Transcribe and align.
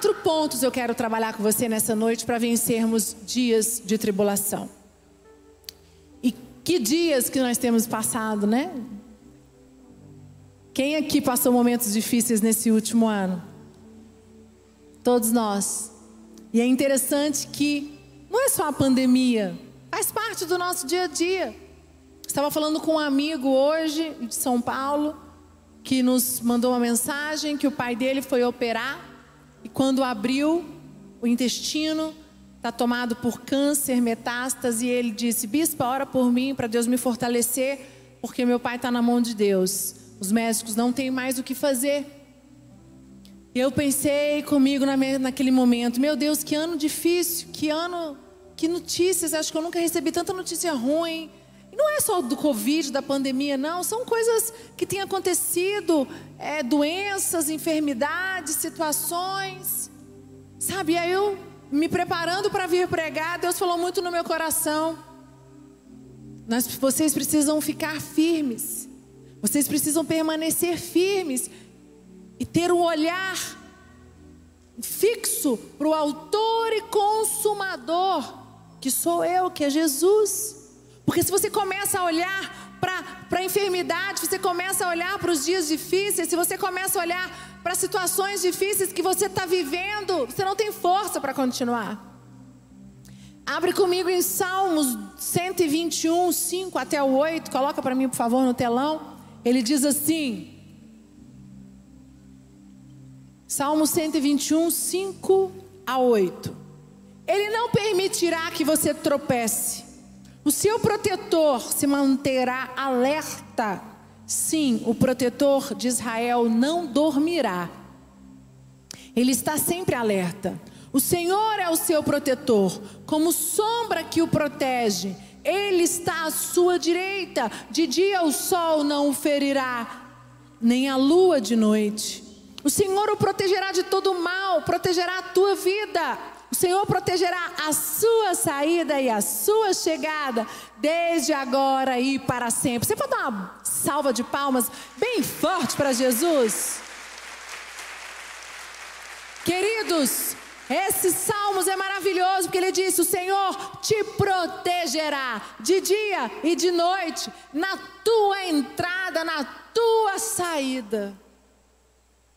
quatro 0.00 0.14
pontos 0.22 0.62
eu 0.62 0.70
quero 0.70 0.94
trabalhar 0.94 1.34
com 1.34 1.42
você 1.42 1.68
nessa 1.68 1.94
noite 1.94 2.24
para 2.24 2.38
vencermos 2.38 3.14
dias 3.26 3.82
de 3.84 3.98
tribulação. 3.98 4.66
E 6.22 6.32
que 6.64 6.78
dias 6.78 7.28
que 7.28 7.38
nós 7.38 7.58
temos 7.58 7.86
passado, 7.86 8.46
né? 8.46 8.72
Quem 10.72 10.96
aqui 10.96 11.20
passou 11.20 11.52
momentos 11.52 11.92
difíceis 11.92 12.40
nesse 12.40 12.70
último 12.70 13.06
ano? 13.06 13.42
Todos 15.04 15.32
nós. 15.32 15.92
E 16.50 16.62
é 16.62 16.64
interessante 16.64 17.46
que 17.48 18.00
não 18.30 18.42
é 18.42 18.48
só 18.48 18.68
a 18.68 18.72
pandemia, 18.72 19.54
faz 19.90 20.10
parte 20.10 20.46
do 20.46 20.56
nosso 20.56 20.86
dia 20.86 21.02
a 21.02 21.08
dia. 21.08 21.54
Estava 22.26 22.50
falando 22.50 22.80
com 22.80 22.94
um 22.94 22.98
amigo 22.98 23.48
hoje 23.48 24.16
de 24.18 24.34
São 24.34 24.62
Paulo, 24.62 25.14
que 25.84 26.02
nos 26.02 26.40
mandou 26.40 26.72
uma 26.72 26.80
mensagem 26.80 27.58
que 27.58 27.66
o 27.66 27.70
pai 27.70 27.94
dele 27.94 28.22
foi 28.22 28.42
operar 28.42 29.09
e 29.64 29.68
quando 29.68 30.02
abriu 30.02 30.64
o 31.20 31.26
intestino 31.26 32.14
está 32.56 32.70
tomado 32.70 33.16
por 33.16 33.40
câncer, 33.40 34.00
metástase, 34.00 34.86
e 34.86 34.90
ele 34.90 35.10
disse: 35.10 35.46
Bispo, 35.46 35.82
ora 35.82 36.04
por 36.04 36.30
mim 36.30 36.54
para 36.54 36.66
Deus 36.66 36.86
me 36.86 36.96
fortalecer, 36.96 37.78
porque 38.20 38.44
meu 38.44 38.60
pai 38.60 38.76
está 38.76 38.90
na 38.90 39.00
mão 39.00 39.20
de 39.20 39.34
Deus. 39.34 39.94
Os 40.20 40.30
médicos 40.30 40.76
não 40.76 40.92
têm 40.92 41.10
mais 41.10 41.38
o 41.38 41.42
que 41.42 41.54
fazer. 41.54 42.06
Eu 43.54 43.72
pensei 43.72 44.42
comigo 44.42 44.84
na, 44.84 44.96
naquele 45.18 45.50
momento: 45.50 46.00
Meu 46.00 46.14
Deus, 46.16 46.44
que 46.44 46.54
ano 46.54 46.76
difícil, 46.76 47.48
que 47.52 47.70
ano, 47.70 48.16
que 48.54 48.68
notícias. 48.68 49.32
Acho 49.34 49.50
que 49.50 49.58
eu 49.58 49.62
nunca 49.62 49.80
recebi 49.80 50.12
tanta 50.12 50.32
notícia 50.32 50.72
ruim. 50.72 51.30
Não 51.80 51.88
é 51.88 51.98
só 51.98 52.20
do 52.20 52.36
Covid, 52.36 52.92
da 52.92 53.00
pandemia, 53.00 53.56
não. 53.56 53.82
São 53.82 54.04
coisas 54.04 54.52
que 54.76 54.84
têm 54.84 55.00
acontecido, 55.00 56.06
é, 56.38 56.62
doenças, 56.62 57.48
enfermidades, 57.48 58.56
situações. 58.56 59.90
Sabe, 60.58 60.92
e 60.92 60.98
aí 60.98 61.10
eu 61.10 61.38
me 61.72 61.88
preparando 61.88 62.50
para 62.50 62.66
vir 62.66 62.86
pregar, 62.86 63.38
Deus 63.38 63.58
falou 63.58 63.78
muito 63.78 64.02
no 64.02 64.12
meu 64.12 64.22
coração. 64.22 64.98
Nós, 66.46 66.66
vocês 66.66 67.14
precisam 67.14 67.58
ficar 67.62 67.98
firmes. 67.98 68.86
Vocês 69.40 69.66
precisam 69.66 70.04
permanecer 70.04 70.76
firmes 70.76 71.48
e 72.38 72.44
ter 72.44 72.70
um 72.70 72.82
olhar 72.82 73.38
fixo 74.82 75.56
para 75.78 75.88
o 75.88 75.94
autor 75.94 76.74
e 76.74 76.82
consumador, 76.82 78.34
que 78.82 78.90
sou 78.90 79.24
eu, 79.24 79.50
que 79.50 79.64
é 79.64 79.70
Jesus. 79.70 80.59
Porque 81.04 81.22
se 81.22 81.30
você 81.30 81.50
começa 81.50 81.98
a 81.98 82.04
olhar 82.04 82.76
para 82.80 83.38
a 83.40 83.44
enfermidade, 83.44 84.20
você 84.20 84.38
começa 84.38 84.86
a 84.86 84.88
olhar 84.88 85.18
para 85.18 85.30
os 85.30 85.44
dias 85.44 85.68
difíceis, 85.68 86.28
se 86.28 86.36
você 86.36 86.56
começa 86.56 86.98
a 86.98 87.02
olhar 87.02 87.58
para 87.62 87.74
situações 87.74 88.42
difíceis 88.42 88.92
que 88.92 89.02
você 89.02 89.26
está 89.26 89.44
vivendo, 89.44 90.26
você 90.26 90.44
não 90.44 90.56
tem 90.56 90.72
força 90.72 91.20
para 91.20 91.34
continuar. 91.34 92.08
Abre 93.44 93.72
comigo 93.72 94.08
em 94.08 94.22
Salmos 94.22 94.96
121, 95.16 96.30
5 96.32 96.78
até 96.78 97.02
o 97.02 97.16
8, 97.16 97.50
coloca 97.50 97.82
para 97.82 97.94
mim, 97.94 98.08
por 98.08 98.16
favor, 98.16 98.44
no 98.44 98.54
telão. 98.54 99.18
Ele 99.44 99.62
diz 99.62 99.84
assim: 99.84 100.56
Salmo 103.46 103.86
121, 103.86 104.70
5 104.70 105.52
a 105.84 105.98
8. 105.98 106.56
Ele 107.26 107.50
não 107.50 107.70
permitirá 107.70 108.50
que 108.52 108.64
você 108.64 108.94
tropece 108.94 109.89
o 110.50 110.52
seu 110.52 110.80
protetor 110.80 111.60
se 111.60 111.86
manterá 111.86 112.72
alerta. 112.76 113.80
Sim, 114.26 114.82
o 114.84 114.92
protetor 114.92 115.76
de 115.76 115.86
Israel 115.86 116.48
não 116.48 116.86
dormirá. 116.86 117.70
Ele 119.14 119.30
está 119.30 119.56
sempre 119.56 119.94
alerta. 119.94 120.60
O 120.92 120.98
Senhor 120.98 121.60
é 121.60 121.70
o 121.70 121.76
seu 121.76 122.02
protetor, 122.02 122.82
como 123.06 123.30
sombra 123.30 124.02
que 124.02 124.22
o 124.22 124.26
protege. 124.26 125.14
Ele 125.44 125.84
está 125.84 126.24
à 126.24 126.32
sua 126.32 126.80
direita. 126.80 127.48
De 127.70 127.86
dia 127.86 128.24
o 128.24 128.32
sol 128.32 128.82
não 128.82 129.08
o 129.08 129.14
ferirá, 129.14 130.04
nem 130.60 130.88
a 130.88 130.96
lua 130.96 131.40
de 131.40 131.54
noite. 131.54 132.24
O 132.64 132.68
Senhor 132.68 133.08
o 133.08 133.16
protegerá 133.16 133.70
de 133.70 133.84
todo 133.84 134.18
mal, 134.18 134.62
protegerá 134.62 135.18
a 135.20 135.22
tua 135.22 135.54
vida. 135.54 136.18
O 136.50 136.54
Senhor 136.54 136.84
protegerá 136.84 137.52
a 137.66 137.72
sua 137.72 138.34
saída 138.34 139.00
e 139.00 139.08
a 139.08 139.20
sua 139.20 139.72
chegada, 139.72 140.46
desde 140.78 141.32
agora 141.32 142.00
e 142.00 142.18
para 142.18 142.50
sempre. 142.50 142.86
Você 142.88 142.96
pode 142.96 143.10
dar 143.10 143.28
uma 143.28 143.60
salva 143.62 144.12
de 144.12 144.24
palmas 144.24 144.70
bem 144.96 145.22
forte 145.22 145.76
para 145.76 145.92
Jesus? 145.92 146.80
Queridos, 149.44 150.34
esse 150.68 151.12
Salmos 151.12 151.68
é 151.68 151.76
maravilhoso 151.76 152.42
porque 152.42 152.58
ele 152.58 152.72
disse: 152.72 153.00
O 153.00 153.04
Senhor 153.04 153.80
te 153.80 154.02
protegerá 154.16 155.40
de 155.60 155.80
dia 155.80 156.30
e 156.42 156.54
de 156.56 156.70
noite, 156.70 157.32
na 157.52 157.76
tua 158.04 158.44
entrada, 158.44 159.24
na 159.24 159.44
tua 159.72 160.18
saída. 160.18 161.16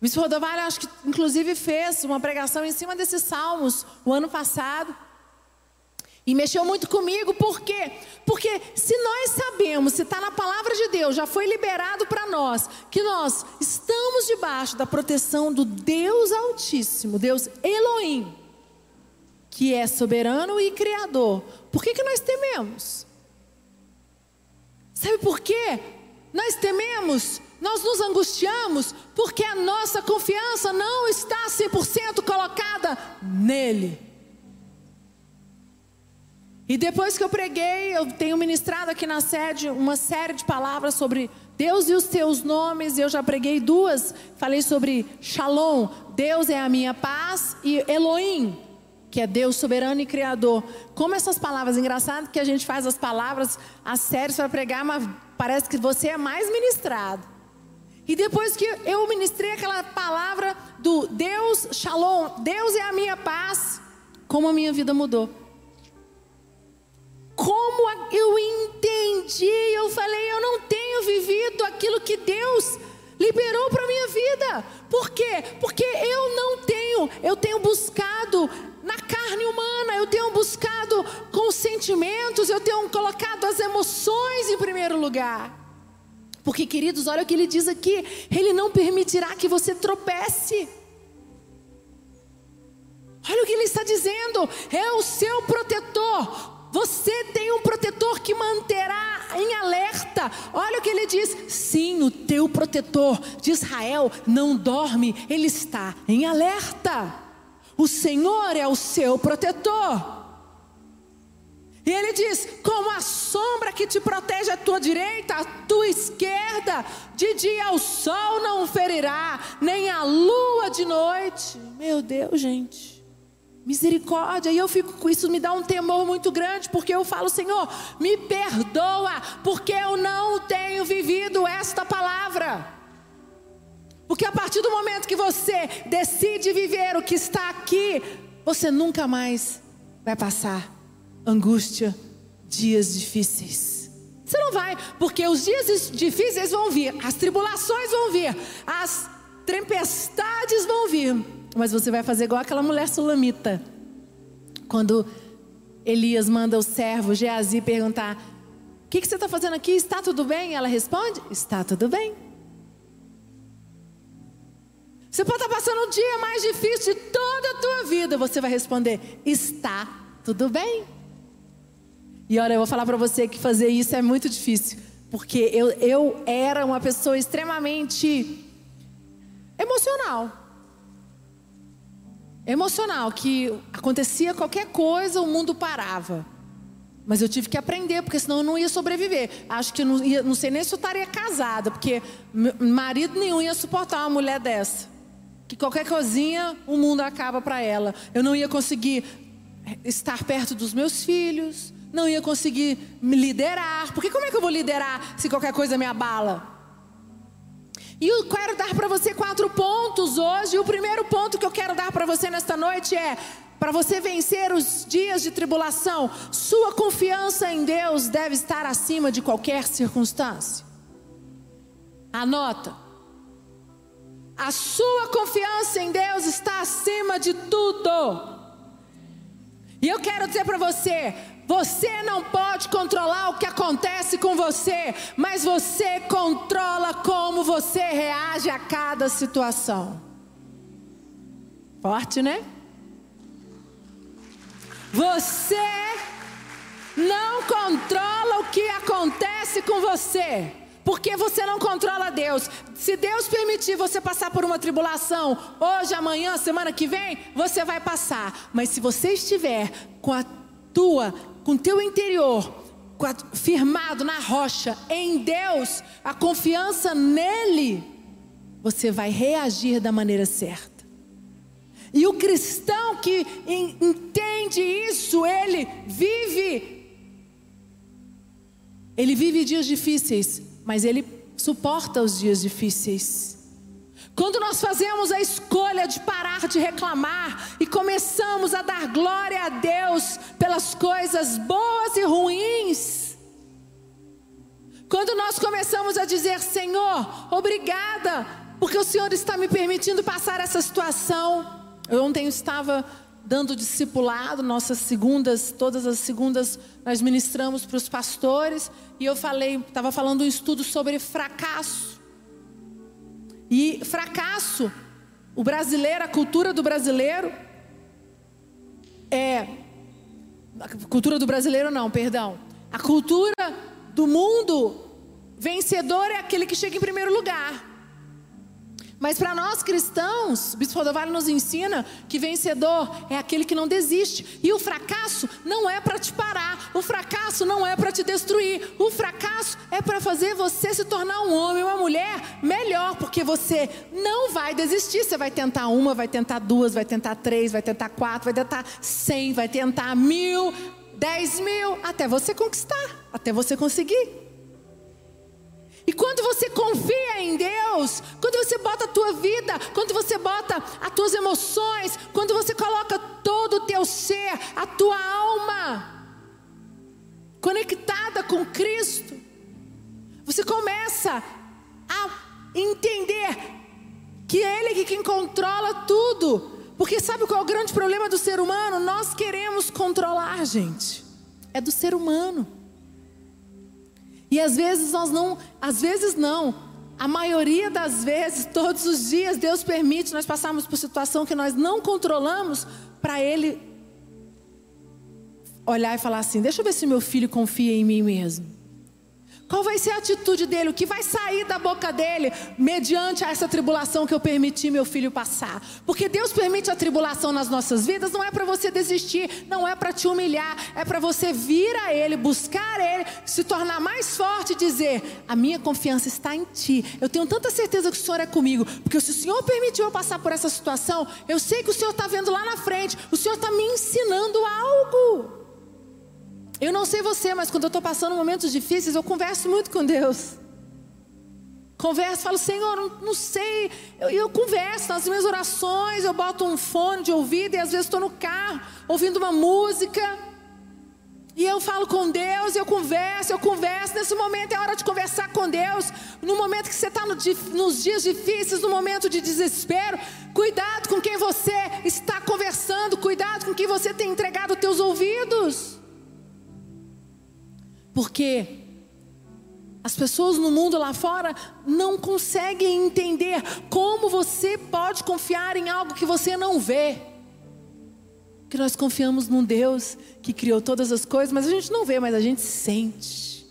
Bispo 0.04 0.20
Rodovalho, 0.20 0.64
acho 0.64 0.82
que 0.82 0.90
inclusive 1.06 1.56
fez 1.56 2.04
uma 2.04 2.20
pregação 2.20 2.66
em 2.66 2.74
cima 2.74 2.94
desses 2.94 3.24
salmos 3.24 3.86
o 4.04 4.12
ano 4.12 4.28
passado. 4.28 4.94
E 6.28 6.36
mexeu 6.36 6.66
muito 6.66 6.90
comigo, 6.90 7.34
por 7.34 7.62
quê? 7.62 7.90
Porque 8.26 8.62
se 8.76 8.98
nós 8.98 9.30
sabemos, 9.30 9.94
se 9.94 10.02
está 10.02 10.20
na 10.20 10.30
palavra 10.30 10.76
de 10.76 10.90
Deus, 10.90 11.16
já 11.16 11.26
foi 11.26 11.46
liberado 11.48 12.06
para 12.06 12.28
nós, 12.28 12.70
que 12.92 13.02
nós 13.02 13.46
estamos 13.62 14.28
debaixo 14.28 14.76
da 14.76 14.86
proteção 14.86 15.54
do 15.54 15.64
Deus 15.64 16.34
Altíssimo, 16.34 17.18
Deus 17.18 17.48
Elohim, 17.64 18.38
que 19.50 19.74
é 19.74 19.88
soberano 19.88 20.60
e 20.60 20.72
criador, 20.72 21.42
por 21.72 21.82
que, 21.82 21.94
que 21.94 22.04
nós 22.04 22.20
tememos? 22.20 23.08
Sabe 24.94 25.18
por 25.20 25.40
quê? 25.40 25.80
Nós 26.34 26.56
tememos 26.56 27.40
nós 27.64 27.82
nos 27.82 28.02
angustiamos 28.02 28.94
porque 29.16 29.42
a 29.42 29.56
nossa 29.56 30.02
confiança 30.02 30.74
não 30.74 31.08
está 31.08 31.48
100% 31.48 32.22
colocada 32.22 32.98
nele. 33.22 33.98
E 36.68 36.78
depois 36.78 37.18
que 37.18 37.24
eu 37.24 37.30
preguei, 37.30 37.96
eu 37.96 38.06
tenho 38.12 38.36
ministrado 38.36 38.92
aqui 38.92 39.08
na 39.08 39.22
sede 39.22 39.70
uma 39.70 39.96
série 39.96 40.34
de 40.34 40.44
palavras 40.44 40.94
sobre 40.96 41.30
Deus 41.58 41.88
e 41.88 41.94
os 41.94 42.04
seus 42.04 42.44
nomes. 42.44 42.98
Eu 42.98 43.08
já 43.08 43.24
preguei 43.24 43.62
duas. 43.62 44.14
Falei 44.36 44.62
sobre 44.62 45.06
Shalom, 45.22 45.88
Deus 46.16 46.50
é 46.50 46.60
a 46.60 46.68
minha 46.68 46.94
paz, 46.94 47.56
e 47.64 47.84
Elohim, 47.88 48.60
que 49.10 49.22
é 49.22 49.28
Deus 49.28 49.56
soberano 49.56 50.02
e 50.02 50.06
criador. 50.06 50.64
Como 50.96 51.16
essas 51.16 51.40
palavras, 51.40 51.78
engraçado 51.78 52.30
que 52.30 52.40
a 52.40 52.44
gente 52.44 52.66
faz 52.66 52.86
as 52.86 52.98
palavras, 52.98 53.58
as 53.86 54.02
séries 54.02 54.36
para 54.36 54.50
pregar, 54.50 54.84
mas 54.84 55.08
parece 55.38 55.70
que 55.70 55.78
você 55.78 56.10
é 56.10 56.18
mais 56.18 56.52
ministrado. 56.52 57.33
E 58.08 58.16
depois 58.16 58.56
que 58.56 58.66
eu 58.86 59.08
ministrei 59.08 59.52
aquela 59.52 59.82
palavra 59.84 60.56
do 60.80 61.08
Deus 61.08 61.70
Shalom, 61.72 62.42
Deus 62.42 62.76
é 62.76 62.82
a 62.82 62.92
minha 62.92 63.16
paz, 63.16 63.82
como 64.28 64.48
a 64.48 64.54
minha 64.54 64.74
vida 64.74 64.94
mudou. 64.94 65.30
Como 67.36 67.90
eu 68.12 68.38
entendi, 68.38 69.46
eu 69.46 69.90
falei, 69.90 70.32
eu 70.32 70.42
não 70.42 70.60
tenho 70.62 71.04
vivido 71.04 71.64
aquilo 71.64 72.02
que 72.02 72.18
Deus 72.18 72.78
liberou 73.20 73.70
para 73.70 73.88
minha 73.88 74.08
vida. 74.08 74.66
Por 74.90 75.10
quê? 75.10 75.44
Porque 75.62 75.84
eu 75.84 76.36
não 76.36 76.58
tenho, 76.60 77.10
eu 77.24 77.36
tenho 77.38 77.60
buscado 77.60 78.50
na 78.84 78.98
carne 78.98 79.46
humana, 79.46 79.96
eu 79.96 80.08
tenho 80.08 80.32
buscado 80.32 81.06
com 81.32 81.52
sentimentos, 81.52 82.50
eu 82.50 82.60
tenho 82.60 82.90
colocado 82.90 83.46
as 83.46 83.60
emoções 83.60 84.50
em 84.50 84.58
primeiro 84.58 85.00
lugar. 85.00 85.63
Porque, 86.44 86.66
queridos, 86.66 87.08
olha 87.08 87.24
o 87.24 87.26
que 87.26 87.34
ele 87.34 87.48
diz 87.48 87.68
aqui: 87.68 88.04
Ele 88.30 88.54
não 88.54 88.70
permitirá 88.70 89.36
que 89.36 89.48
você 89.48 89.74
tropece. 89.74 90.68
Olha 93.30 93.44
o 93.44 93.46
que 93.46 93.54
ele 93.54 93.64
está 93.64 93.84
dizendo: 93.84 94.50
é 94.72 94.92
o 94.94 95.02
seu 95.02 95.42
protetor. 95.44 96.54
Você 96.72 97.26
tem 97.26 97.52
um 97.54 97.62
protetor 97.62 98.20
que 98.20 98.34
manterá 98.34 99.28
em 99.38 99.54
alerta. 99.54 100.32
Olha 100.54 100.80
o 100.80 100.82
que 100.82 100.90
ele 100.90 101.08
diz: 101.08 101.36
sim, 101.48 102.04
o 102.04 102.12
teu 102.12 102.50
protetor 102.50 103.20
de 103.42 103.52
Israel 103.52 104.12
não 104.28 104.56
dorme, 104.56 105.16
ele 105.30 105.48
está 105.48 105.96
em 106.08 106.26
alerta. 106.26 107.22
O 107.78 107.88
Senhor 107.88 108.56
é 108.56 108.68
o 108.68 108.76
seu 108.76 109.18
protetor. 109.18 110.23
E 111.86 111.92
ele 111.92 112.14
diz: 112.14 112.48
como 112.64 112.92
a 112.92 113.02
sombra 113.02 113.74
que 113.74 113.86
te 113.86 114.00
protege 114.00 114.52
à 114.52 114.58
tua 114.58 114.80
direita, 114.80 115.36
à 115.36 115.44
tua 115.44 115.88
esquerda, 115.88 116.86
de 117.16 117.34
dia 117.34 117.72
o 117.72 117.78
sol 117.78 118.42
não 118.42 118.66
ferirá, 118.66 119.40
nem 119.60 119.90
a 119.90 120.04
lua 120.04 120.70
de 120.70 120.86
noite. 120.86 121.58
Meu 121.78 122.02
Deus, 122.02 122.40
gente. 122.40 123.04
Misericórdia, 123.66 124.52
e 124.52 124.58
eu 124.58 124.68
fico 124.68 124.94
com 124.94 125.10
isso, 125.10 125.30
me 125.30 125.40
dá 125.40 125.54
um 125.54 125.64
temor 125.64 126.06
muito 126.06 126.30
grande, 126.34 126.68
porque 126.68 126.94
eu 126.94 127.06
falo, 127.06 127.30
Senhor, 127.30 127.70
me 127.98 128.18
perdoa, 128.18 129.22
porque 129.42 129.72
eu 129.72 129.96
não 129.96 130.42
tenho 130.42 130.84
vivido 130.84 131.48
esta 131.48 131.86
palavra. 131.86 132.68
Porque 134.06 134.26
a 134.26 134.34
partir 134.34 134.62
do 134.62 134.70
momento 134.70 135.08
que 135.08 135.16
você 135.16 135.70
decide 135.86 136.52
viver 136.52 136.98
o 136.98 137.02
que 137.02 137.16
está 137.16 137.50
aqui, 137.52 138.02
você 138.44 138.70
nunca 138.70 139.08
mais 139.08 139.62
vai 140.04 140.16
passar 140.16 140.83
angústia, 141.26 141.96
dias 142.48 142.94
difíceis. 142.94 143.92
Você 144.26 144.38
não 144.38 144.52
vai, 144.52 144.78
porque 144.98 145.28
os 145.28 145.44
dias 145.44 145.92
difíceis 145.92 146.52
vão 146.52 146.72
vir, 146.72 146.94
as 147.04 147.14
tribulações 147.14 147.92
vão 147.92 148.12
vir, 148.12 148.36
as 148.66 149.10
tempestades 149.46 150.66
vão 150.66 150.88
vir, 150.90 151.16
mas 151.56 151.72
você 151.72 151.92
vai 151.92 152.04
fazer 152.04 152.26
igual 152.26 152.42
aquela 152.42 152.64
mulher 152.64 152.88
sulamita. 152.88 153.62
Quando 154.68 155.06
Elias 155.86 156.30
manda 156.30 156.58
o 156.58 156.64
servo 156.64 157.14
Geazi 157.14 157.62
perguntar: 157.62 158.16
O 158.86 158.90
que, 158.90 159.02
que 159.02 159.08
você 159.08 159.16
está 159.16 159.28
fazendo 159.28 159.54
aqui? 159.54 159.72
Está 159.72 160.02
tudo 160.02 160.24
bem? 160.24 160.56
Ela 160.56 160.68
responde: 160.68 161.22
Está 161.30 161.64
tudo 161.64 161.90
bem. 161.90 162.16
Você 165.12 165.24
pode 165.24 165.44
estar 165.44 165.56
passando 165.56 165.78
o 165.78 165.90
dia 165.92 166.18
mais 166.18 166.42
difícil 166.42 166.96
de 166.96 167.00
toda 167.02 167.52
a 167.52 167.62
tua 167.62 167.84
vida. 167.84 168.18
Você 168.18 168.42
vai 168.42 168.50
responder: 168.50 169.22
Está 169.26 169.88
tudo 170.24 170.50
bem. 170.50 170.86
E 172.30 172.40
olha, 172.40 172.54
eu 172.54 172.60
vou 172.60 172.68
falar 172.68 172.86
para 172.86 172.98
você 172.98 173.28
que 173.28 173.38
fazer 173.38 173.68
isso 173.68 173.96
é 173.96 174.02
muito 174.02 174.30
difícil. 174.30 174.80
Porque 175.12 175.50
eu, 175.54 175.70
eu 175.72 176.24
era 176.26 176.66
uma 176.66 176.80
pessoa 176.80 177.18
extremamente 177.18 178.44
emocional. 179.60 180.32
Emocional, 182.46 183.12
que 183.12 183.54
acontecia 183.72 184.34
qualquer 184.34 184.68
coisa, 184.68 185.22
o 185.22 185.28
mundo 185.28 185.54
parava. 185.54 186.26
Mas 187.06 187.22
eu 187.22 187.28
tive 187.28 187.50
que 187.50 187.58
aprender, 187.58 188.02
porque 188.02 188.20
senão 188.20 188.38
eu 188.38 188.44
não 188.44 188.58
ia 188.58 188.70
sobreviver. 188.70 189.30
Acho 189.50 189.74
que 189.74 189.84
não, 189.84 190.04
ia, 190.04 190.24
não 190.24 190.34
sei 190.34 190.50
nem 190.50 190.64
se 190.64 190.74
eu 190.74 190.78
estaria 190.78 191.06
casada, 191.06 191.70
porque 191.70 192.02
marido 192.34 193.20
nenhum 193.20 193.42
ia 193.42 193.54
suportar 193.54 194.00
uma 194.00 194.10
mulher 194.10 194.40
dessa. 194.40 194.88
Que 195.48 195.56
qualquer 195.56 195.88
coisinha, 195.88 196.56
o 196.66 196.78
mundo 196.78 197.02
acaba 197.02 197.42
para 197.42 197.62
ela. 197.62 197.94
Eu 198.14 198.24
não 198.24 198.36
ia 198.36 198.48
conseguir 198.48 199.04
estar 199.84 200.24
perto 200.24 200.56
dos 200.56 200.74
meus 200.74 201.04
filhos, 201.04 201.74
não 201.94 202.10
ia 202.10 202.22
conseguir 202.22 202.98
me 203.02 203.16
liderar. 203.16 203.94
Porque 203.94 204.10
como 204.10 204.26
é 204.26 204.32
que 204.32 204.36
eu 204.36 204.42
vou 204.42 204.50
liderar 204.50 205.14
se 205.18 205.30
qualquer 205.30 205.54
coisa 205.54 205.78
me 205.78 205.86
abala? 205.86 206.52
E 208.02 208.08
eu 208.08 208.28
quero 208.28 208.58
dar 208.58 208.74
para 208.76 208.88
você 208.88 209.14
quatro 209.14 209.50
pontos 209.52 210.18
hoje. 210.18 210.56
E 210.56 210.60
o 210.60 210.66
primeiro 210.66 211.06
ponto 211.06 211.38
que 211.38 211.46
eu 211.46 211.52
quero 211.52 211.76
dar 211.76 211.92
para 211.92 212.06
você 212.06 212.30
nesta 212.30 212.58
noite 212.58 212.96
é: 212.96 213.16
para 213.60 213.72
você 213.72 214.02
vencer 214.02 214.52
os 214.52 214.86
dias 214.86 215.22
de 215.22 215.32
tribulação, 215.32 216.10
sua 216.32 216.74
confiança 216.74 217.54
em 217.54 217.64
Deus 217.64 218.10
deve 218.10 218.34
estar 218.36 218.66
acima 218.66 219.12
de 219.12 219.22
qualquer 219.22 219.64
circunstância. 219.66 220.66
Anota. 222.12 222.76
A 224.36 224.52
sua 224.52 225.10
confiança 225.10 225.80
em 225.80 225.92
Deus 225.92 226.26
está 226.26 226.60
acima 226.60 227.20
de 227.20 227.36
tudo. 227.36 228.34
E 229.80 229.88
eu 229.88 230.00
quero 230.00 230.28
dizer 230.28 230.44
para 230.44 230.58
você: 230.58 231.14
você 231.46 232.02
não 232.04 232.24
pode 232.24 232.70
controlar 232.70 233.30
o 233.30 233.38
que 233.38 233.46
acontece 233.46 234.18
com 234.18 234.36
você, 234.36 234.96
mas 235.18 235.44
você 235.44 236.00
controla 236.02 236.94
como 236.94 237.44
você 237.44 237.82
reage 237.82 238.50
a 238.50 238.60
cada 238.60 239.10
situação. 239.10 240.02
Forte, 241.82 242.22
né? 242.22 242.44
Você 244.94 245.58
não 246.96 247.44
controla 247.44 248.40
o 248.40 248.46
que 248.46 248.70
acontece 248.70 249.62
com 249.62 249.82
você. 249.82 250.52
Porque 250.86 251.16
você 251.16 251.46
não 251.46 251.60
controla 251.60 252.10
Deus. 252.10 252.50
Se 252.76 252.98
Deus 252.98 253.28
permitir 253.28 253.76
você 253.76 254.02
passar 254.02 254.30
por 254.32 254.44
uma 254.44 254.60
tribulação, 254.60 255.38
hoje, 255.60 255.94
amanhã, 255.94 256.38
semana 256.38 256.74
que 256.74 256.86
vem, 256.86 257.18
você 257.34 257.64
vai 257.64 257.80
passar. 257.80 258.50
Mas 258.54 258.70
se 258.70 258.82
você 258.82 259.14
estiver 259.14 259.72
com 260.02 260.12
a 260.12 260.24
tua 260.74 261.14
com 261.44 261.58
teu 261.58 261.82
interior 261.82 262.64
firmado 263.34 264.06
na 264.06 264.18
rocha, 264.20 264.78
em 264.90 265.18
Deus, 265.20 265.84
a 266.04 266.14
confiança 266.14 266.96
nele, 266.96 267.84
você 268.62 268.92
vai 268.92 269.10
reagir 269.10 269.82
da 269.82 269.92
maneira 269.92 270.26
certa. 270.26 270.86
E 271.94 272.08
o 272.08 272.14
cristão 272.14 272.96
que 272.98 273.26
entende 273.46 274.62
isso, 274.62 275.26
ele 275.26 275.68
vive 275.86 276.74
ele 278.96 279.16
vive 279.16 279.44
dias 279.44 279.66
difíceis, 279.66 280.42
mas 280.64 280.86
ele 280.86 281.04
suporta 281.36 282.02
os 282.02 282.20
dias 282.20 282.42
difíceis. 282.42 283.43
Quando 284.16 284.40
nós 284.40 284.62
fazemos 284.62 285.12
a 285.12 285.20
escolha 285.20 285.88
de 285.88 286.00
parar 286.02 286.34
de 286.48 286.60
reclamar 286.60 287.56
e 287.60 287.66
começamos 287.66 288.54
a 288.54 288.62
dar 288.62 288.88
glória 288.88 289.44
a 289.44 289.50
Deus 289.50 290.20
pelas 290.38 290.76
coisas 290.76 291.38
boas 291.38 291.96
e 291.96 292.04
ruins, 292.04 293.18
quando 294.90 295.16
nós 295.16 295.40
começamos 295.40 295.98
a 295.98 296.06
dizer: 296.06 296.40
Senhor, 296.40 297.34
obrigada, 297.34 298.28
porque 298.60 298.78
o 298.78 298.84
Senhor 298.84 299.12
está 299.14 299.38
me 299.38 299.48
permitindo 299.48 300.04
passar 300.04 300.40
essa 300.40 300.62
situação. 300.62 301.62
Eu 301.90 302.04
ontem 302.04 302.28
estava 302.28 302.86
dando 303.26 303.56
discipulado, 303.56 304.44
nossas 304.44 304.80
segundas, 304.80 305.54
todas 305.58 305.88
as 305.88 305.98
segundas 306.00 306.60
nós 306.86 307.02
ministramos 307.02 307.66
para 307.66 307.78
os 307.78 307.88
pastores, 307.88 308.70
e 309.00 309.06
eu 309.06 309.16
falei, 309.16 309.56
estava 309.56 309.92
falando 309.92 310.22
um 310.22 310.28
estudo 310.28 310.64
sobre 310.64 311.00
fracasso. 311.00 311.93
E 313.56 313.86
fracasso, 313.86 314.72
o 315.36 315.44
brasileiro, 315.44 316.04
a 316.04 316.08
cultura 316.08 316.52
do 316.52 316.64
brasileiro 316.64 317.32
é 319.12 319.48
a 320.60 320.88
cultura 320.90 321.20
do 321.20 321.28
brasileiro 321.28 321.70
não, 321.70 321.92
perdão. 321.92 322.40
A 322.72 322.80
cultura 322.80 323.36
do 323.94 324.08
mundo 324.08 324.84
vencedor 325.38 326.10
é 326.10 326.18
aquele 326.18 326.48
que 326.48 326.56
chega 326.56 326.78
em 326.78 326.80
primeiro 326.80 327.14
lugar. 327.14 327.64
Mas 329.00 329.18
para 329.18 329.36
nós 329.36 329.62
cristãos, 329.62 330.56
Bispo 330.56 330.80
Rodovalho 330.80 331.12
nos 331.12 331.28
ensina 331.28 331.86
que 332.08 332.18
vencedor 332.18 332.90
é 333.10 333.18
aquele 333.18 333.44
que 333.44 333.54
não 333.54 333.68
desiste. 333.68 334.40
E 334.42 334.54
o 334.54 334.60
fracasso 334.60 335.28
não 335.44 335.70
é 335.70 335.82
para 335.82 336.00
te 336.00 336.14
parar, 336.14 336.72
o 336.74 336.82
fracasso 336.82 337.46
não 337.46 337.68
é 337.68 337.76
para 337.76 337.92
te 337.92 338.02
destruir. 338.04 338.76
O 338.80 338.90
fracasso 338.90 339.58
é 339.70 339.82
para 339.82 340.00
fazer 340.00 340.36
você 340.36 340.74
se 340.74 340.86
tornar 340.86 341.22
um 341.22 341.34
homem, 341.34 341.64
uma 341.64 341.76
mulher 341.76 342.40
melhor, 342.42 342.96
porque 342.96 343.24
você 343.24 343.70
não 343.92 344.32
vai 344.32 344.56
desistir. 344.56 345.04
Você 345.04 345.18
vai 345.18 345.30
tentar 345.30 345.68
uma, 345.68 345.94
vai 345.94 346.08
tentar 346.08 346.40
duas, 346.40 346.74
vai 346.74 346.86
tentar 346.86 347.16
três, 347.16 347.52
vai 347.52 347.62
tentar 347.62 347.90
quatro, 347.90 348.26
vai 348.26 348.34
tentar 348.34 348.66
cem, 348.82 349.34
vai 349.34 349.50
tentar 349.50 349.96
mil, 349.96 350.54
dez 350.96 351.42
mil, 351.42 351.78
até 351.84 352.08
você 352.08 352.34
conquistar, 352.34 353.08
até 353.12 353.34
você 353.34 353.58
conseguir. 353.58 354.23
E 355.86 355.92
quando 355.92 356.24
você 356.24 356.50
confia 356.50 357.22
em 357.22 357.36
Deus, 357.36 358.02
quando 358.22 358.38
você 358.38 358.58
bota 358.58 358.86
a 358.86 358.88
tua 358.88 359.14
vida, 359.14 359.60
quando 359.74 359.94
você 359.94 360.18
bota 360.18 360.64
as 360.80 360.92
tuas 360.92 361.14
emoções, 361.14 362.00
quando 362.14 362.34
você 362.34 362.56
coloca 362.56 362.98
todo 362.98 363.58
o 363.58 363.66
teu 363.66 363.84
ser, 363.84 364.40
a 364.56 364.66
tua 364.66 364.98
alma 364.98 365.94
conectada 367.42 368.24
com 368.24 368.46
Cristo, 368.46 369.20
você 370.24 370.44
começa 370.44 371.22
a 371.90 372.10
entender 372.56 373.38
que 374.28 374.38
Ele 374.38 374.82
é 374.82 374.86
quem 374.86 375.04
controla 375.04 375.86
tudo. 375.86 376.52
Porque 376.78 377.00
sabe 377.00 377.28
qual 377.28 377.40
é 377.40 377.44
o 377.44 377.46
grande 377.46 377.74
problema 377.74 378.10
do 378.10 378.18
ser 378.18 378.40
humano? 378.40 378.80
Nós 378.80 379.14
queremos 379.14 379.70
controlar, 379.70 380.44
gente. 380.46 381.04
É 381.54 381.62
do 381.62 381.72
ser 381.72 381.94
humano. 381.94 382.48
E 384.34 384.40
às 384.40 384.56
vezes 384.56 384.92
nós 384.92 385.12
não, 385.12 385.38
às 385.62 385.80
vezes 385.80 386.16
não. 386.16 386.56
A 386.98 387.08
maioria 387.08 387.70
das 387.70 388.04
vezes, 388.04 388.46
todos 388.52 388.84
os 388.84 389.12
dias, 389.12 389.38
Deus 389.38 389.64
permite 389.64 390.12
nós 390.12 390.26
passarmos 390.26 390.66
por 390.66 390.76
situação 390.76 391.24
que 391.24 391.36
nós 391.36 391.54
não 391.54 391.80
controlamos 391.80 392.66
para 393.00 393.22
Ele 393.22 393.62
olhar 395.68 395.94
e 395.94 396.00
falar 396.00 396.18
assim: 396.18 396.42
deixa 396.42 396.62
eu 396.62 396.66
ver 396.66 396.74
se 396.74 396.88
meu 396.88 397.00
filho 397.00 397.30
confia 397.30 397.74
em 397.74 397.86
mim 397.86 398.02
mesmo. 398.02 398.48
Qual 399.48 399.64
vai 399.64 399.78
ser 399.78 399.92
a 399.92 399.98
atitude 399.98 400.46
dele? 400.46 400.70
O 400.70 400.74
que 400.74 400.86
vai 400.86 401.04
sair 401.04 401.46
da 401.46 401.60
boca 401.60 401.92
dele 401.92 402.32
mediante 402.58 403.24
essa 403.24 403.48
tribulação 403.48 404.08
que 404.08 404.14
eu 404.14 404.20
permiti 404.20 404.72
meu 404.72 404.86
filho 404.86 405.12
passar? 405.12 405.62
Porque 405.86 406.08
Deus 406.10 406.32
permite 406.32 406.72
a 406.72 406.76
tribulação 406.76 407.32
nas 407.32 407.50
nossas 407.50 407.86
vidas, 407.86 408.12
não 408.12 408.24
é 408.24 408.32
para 408.32 408.46
você 408.46 408.72
desistir, 408.72 409.46
não 409.48 409.68
é 409.68 409.76
para 409.76 409.94
te 409.94 410.08
humilhar, 410.08 410.56
é 410.76 410.84
para 410.86 411.00
você 411.00 411.34
vir 411.34 411.76
a 411.86 411.94
Ele, 411.94 412.16
buscar 412.16 412.80
Ele, 412.80 413.06
se 413.26 413.44
tornar 413.44 413.80
mais 413.80 414.18
forte 414.18 414.54
e 414.54 414.56
dizer: 414.56 415.24
A 415.28 415.36
minha 415.36 415.60
confiança 415.60 416.08
está 416.08 416.36
em 416.36 416.46
Ti. 416.46 416.98
Eu 417.00 417.10
tenho 417.10 417.26
tanta 417.26 417.52
certeza 417.52 417.92
que 417.92 417.98
o 417.98 418.02
Senhor 418.02 418.20
é 418.20 418.26
comigo, 418.26 418.66
porque 418.66 419.00
se 419.00 419.12
o 419.12 419.14
Senhor 419.14 419.44
permitiu 419.44 419.86
eu 419.86 419.92
passar 419.92 420.20
por 420.20 420.32
essa 420.32 420.50
situação, 420.50 421.08
eu 421.28 421.38
sei 421.38 421.64
que 421.64 421.70
o 421.70 421.74
Senhor 421.74 421.92
está 421.92 422.08
vendo 422.08 422.32
lá 422.32 422.44
na 422.46 422.58
frente, 422.58 422.98
o 423.12 423.18
Senhor 423.18 423.36
está 423.36 423.52
me 423.52 423.64
ensinando 423.64 424.40
algo. 424.46 425.43
Eu 426.60 426.72
não 426.72 426.86
sei 426.86 427.02
você, 427.02 427.34
mas 427.34 427.50
quando 427.52 427.64
eu 427.64 427.68
estou 427.68 427.82
passando 427.82 428.16
momentos 428.16 428.52
difíceis, 428.52 428.96
eu 428.96 429.04
converso 429.04 429.50
muito 429.50 429.70
com 429.70 429.86
Deus. 429.86 430.38
Converso, 431.78 432.24
falo, 432.24 432.38
Senhor, 432.38 433.02
não, 433.02 433.14
sei. 433.14 433.70
Eu, 434.00 434.10
eu, 434.10 434.30
converso 434.30 434.88
nas 434.90 435.06
minhas 435.06 435.26
orações, 435.26 436.06
eu 436.06 436.14
boto 436.14 436.46
um 436.46 436.56
fone 436.56 437.04
de 437.04 437.12
ouvido 437.12 437.56
e 437.56 437.60
às 437.60 437.72
vezes 437.72 437.88
estou 437.88 438.00
no 438.00 438.10
carro 438.10 438.62
ouvindo 438.88 439.18
uma 439.18 439.32
música. 439.32 440.02
E 441.36 441.44
eu 441.44 441.60
falo 441.60 441.88
com 441.88 442.12
Deus, 442.12 442.56
eu 442.56 442.66
converso, 442.66 443.34
eu 443.34 443.40
converso. 443.40 443.96
Nesse 443.96 444.16
momento 444.16 444.54
é 444.54 444.60
hora 444.60 444.76
de 444.76 444.84
conversar 444.84 445.30
com 445.34 445.50
Deus. 445.50 445.92
No 446.22 446.38
momento 446.38 446.70
que 446.70 446.76
você 446.76 446.88
está 446.88 447.06
no, 447.06 447.16
nos 447.54 447.84
dias 447.84 448.04
difíceis, 448.04 448.62
no 448.62 448.70
momento 448.70 449.10
de 449.10 449.20
desespero, 449.20 450.00
cuidado 450.34 450.88
com 450.88 451.02
quem 451.02 451.18
você 451.18 451.60
está 451.84 452.22
conversando, 452.22 452.96
cuidado 452.98 453.46
com 453.46 453.54
quem 453.54 453.66
você 453.66 453.94
tem 453.94 454.12
entregado 454.12 454.52
os 454.52 454.60
teus 454.60 454.80
ouvidos. 454.80 455.83
Porque 457.94 458.64
as 459.84 459.96
pessoas 459.96 460.38
no 460.38 460.50
mundo 460.50 460.78
lá 460.78 460.94
fora 460.94 461.36
não 461.68 461.98
conseguem 461.98 462.86
entender 462.86 463.44
como 463.70 464.10
você 464.10 464.58
pode 464.58 465.04
confiar 465.04 465.58
em 465.58 465.70
algo 465.70 465.94
que 465.94 466.06
você 466.06 466.38
não 466.38 466.60
vê. 466.60 466.98
Que 468.50 468.58
nós 468.58 468.76
confiamos 468.76 469.28
num 469.28 469.44
Deus 469.44 469.98
que 470.22 470.32
criou 470.32 470.62
todas 470.62 470.92
as 470.92 471.04
coisas, 471.04 471.34
mas 471.34 471.48
a 471.48 471.50
gente 471.50 471.70
não 471.72 471.86
vê, 471.86 472.00
mas 472.00 472.16
a 472.16 472.22
gente 472.22 472.40
sente. 472.40 473.46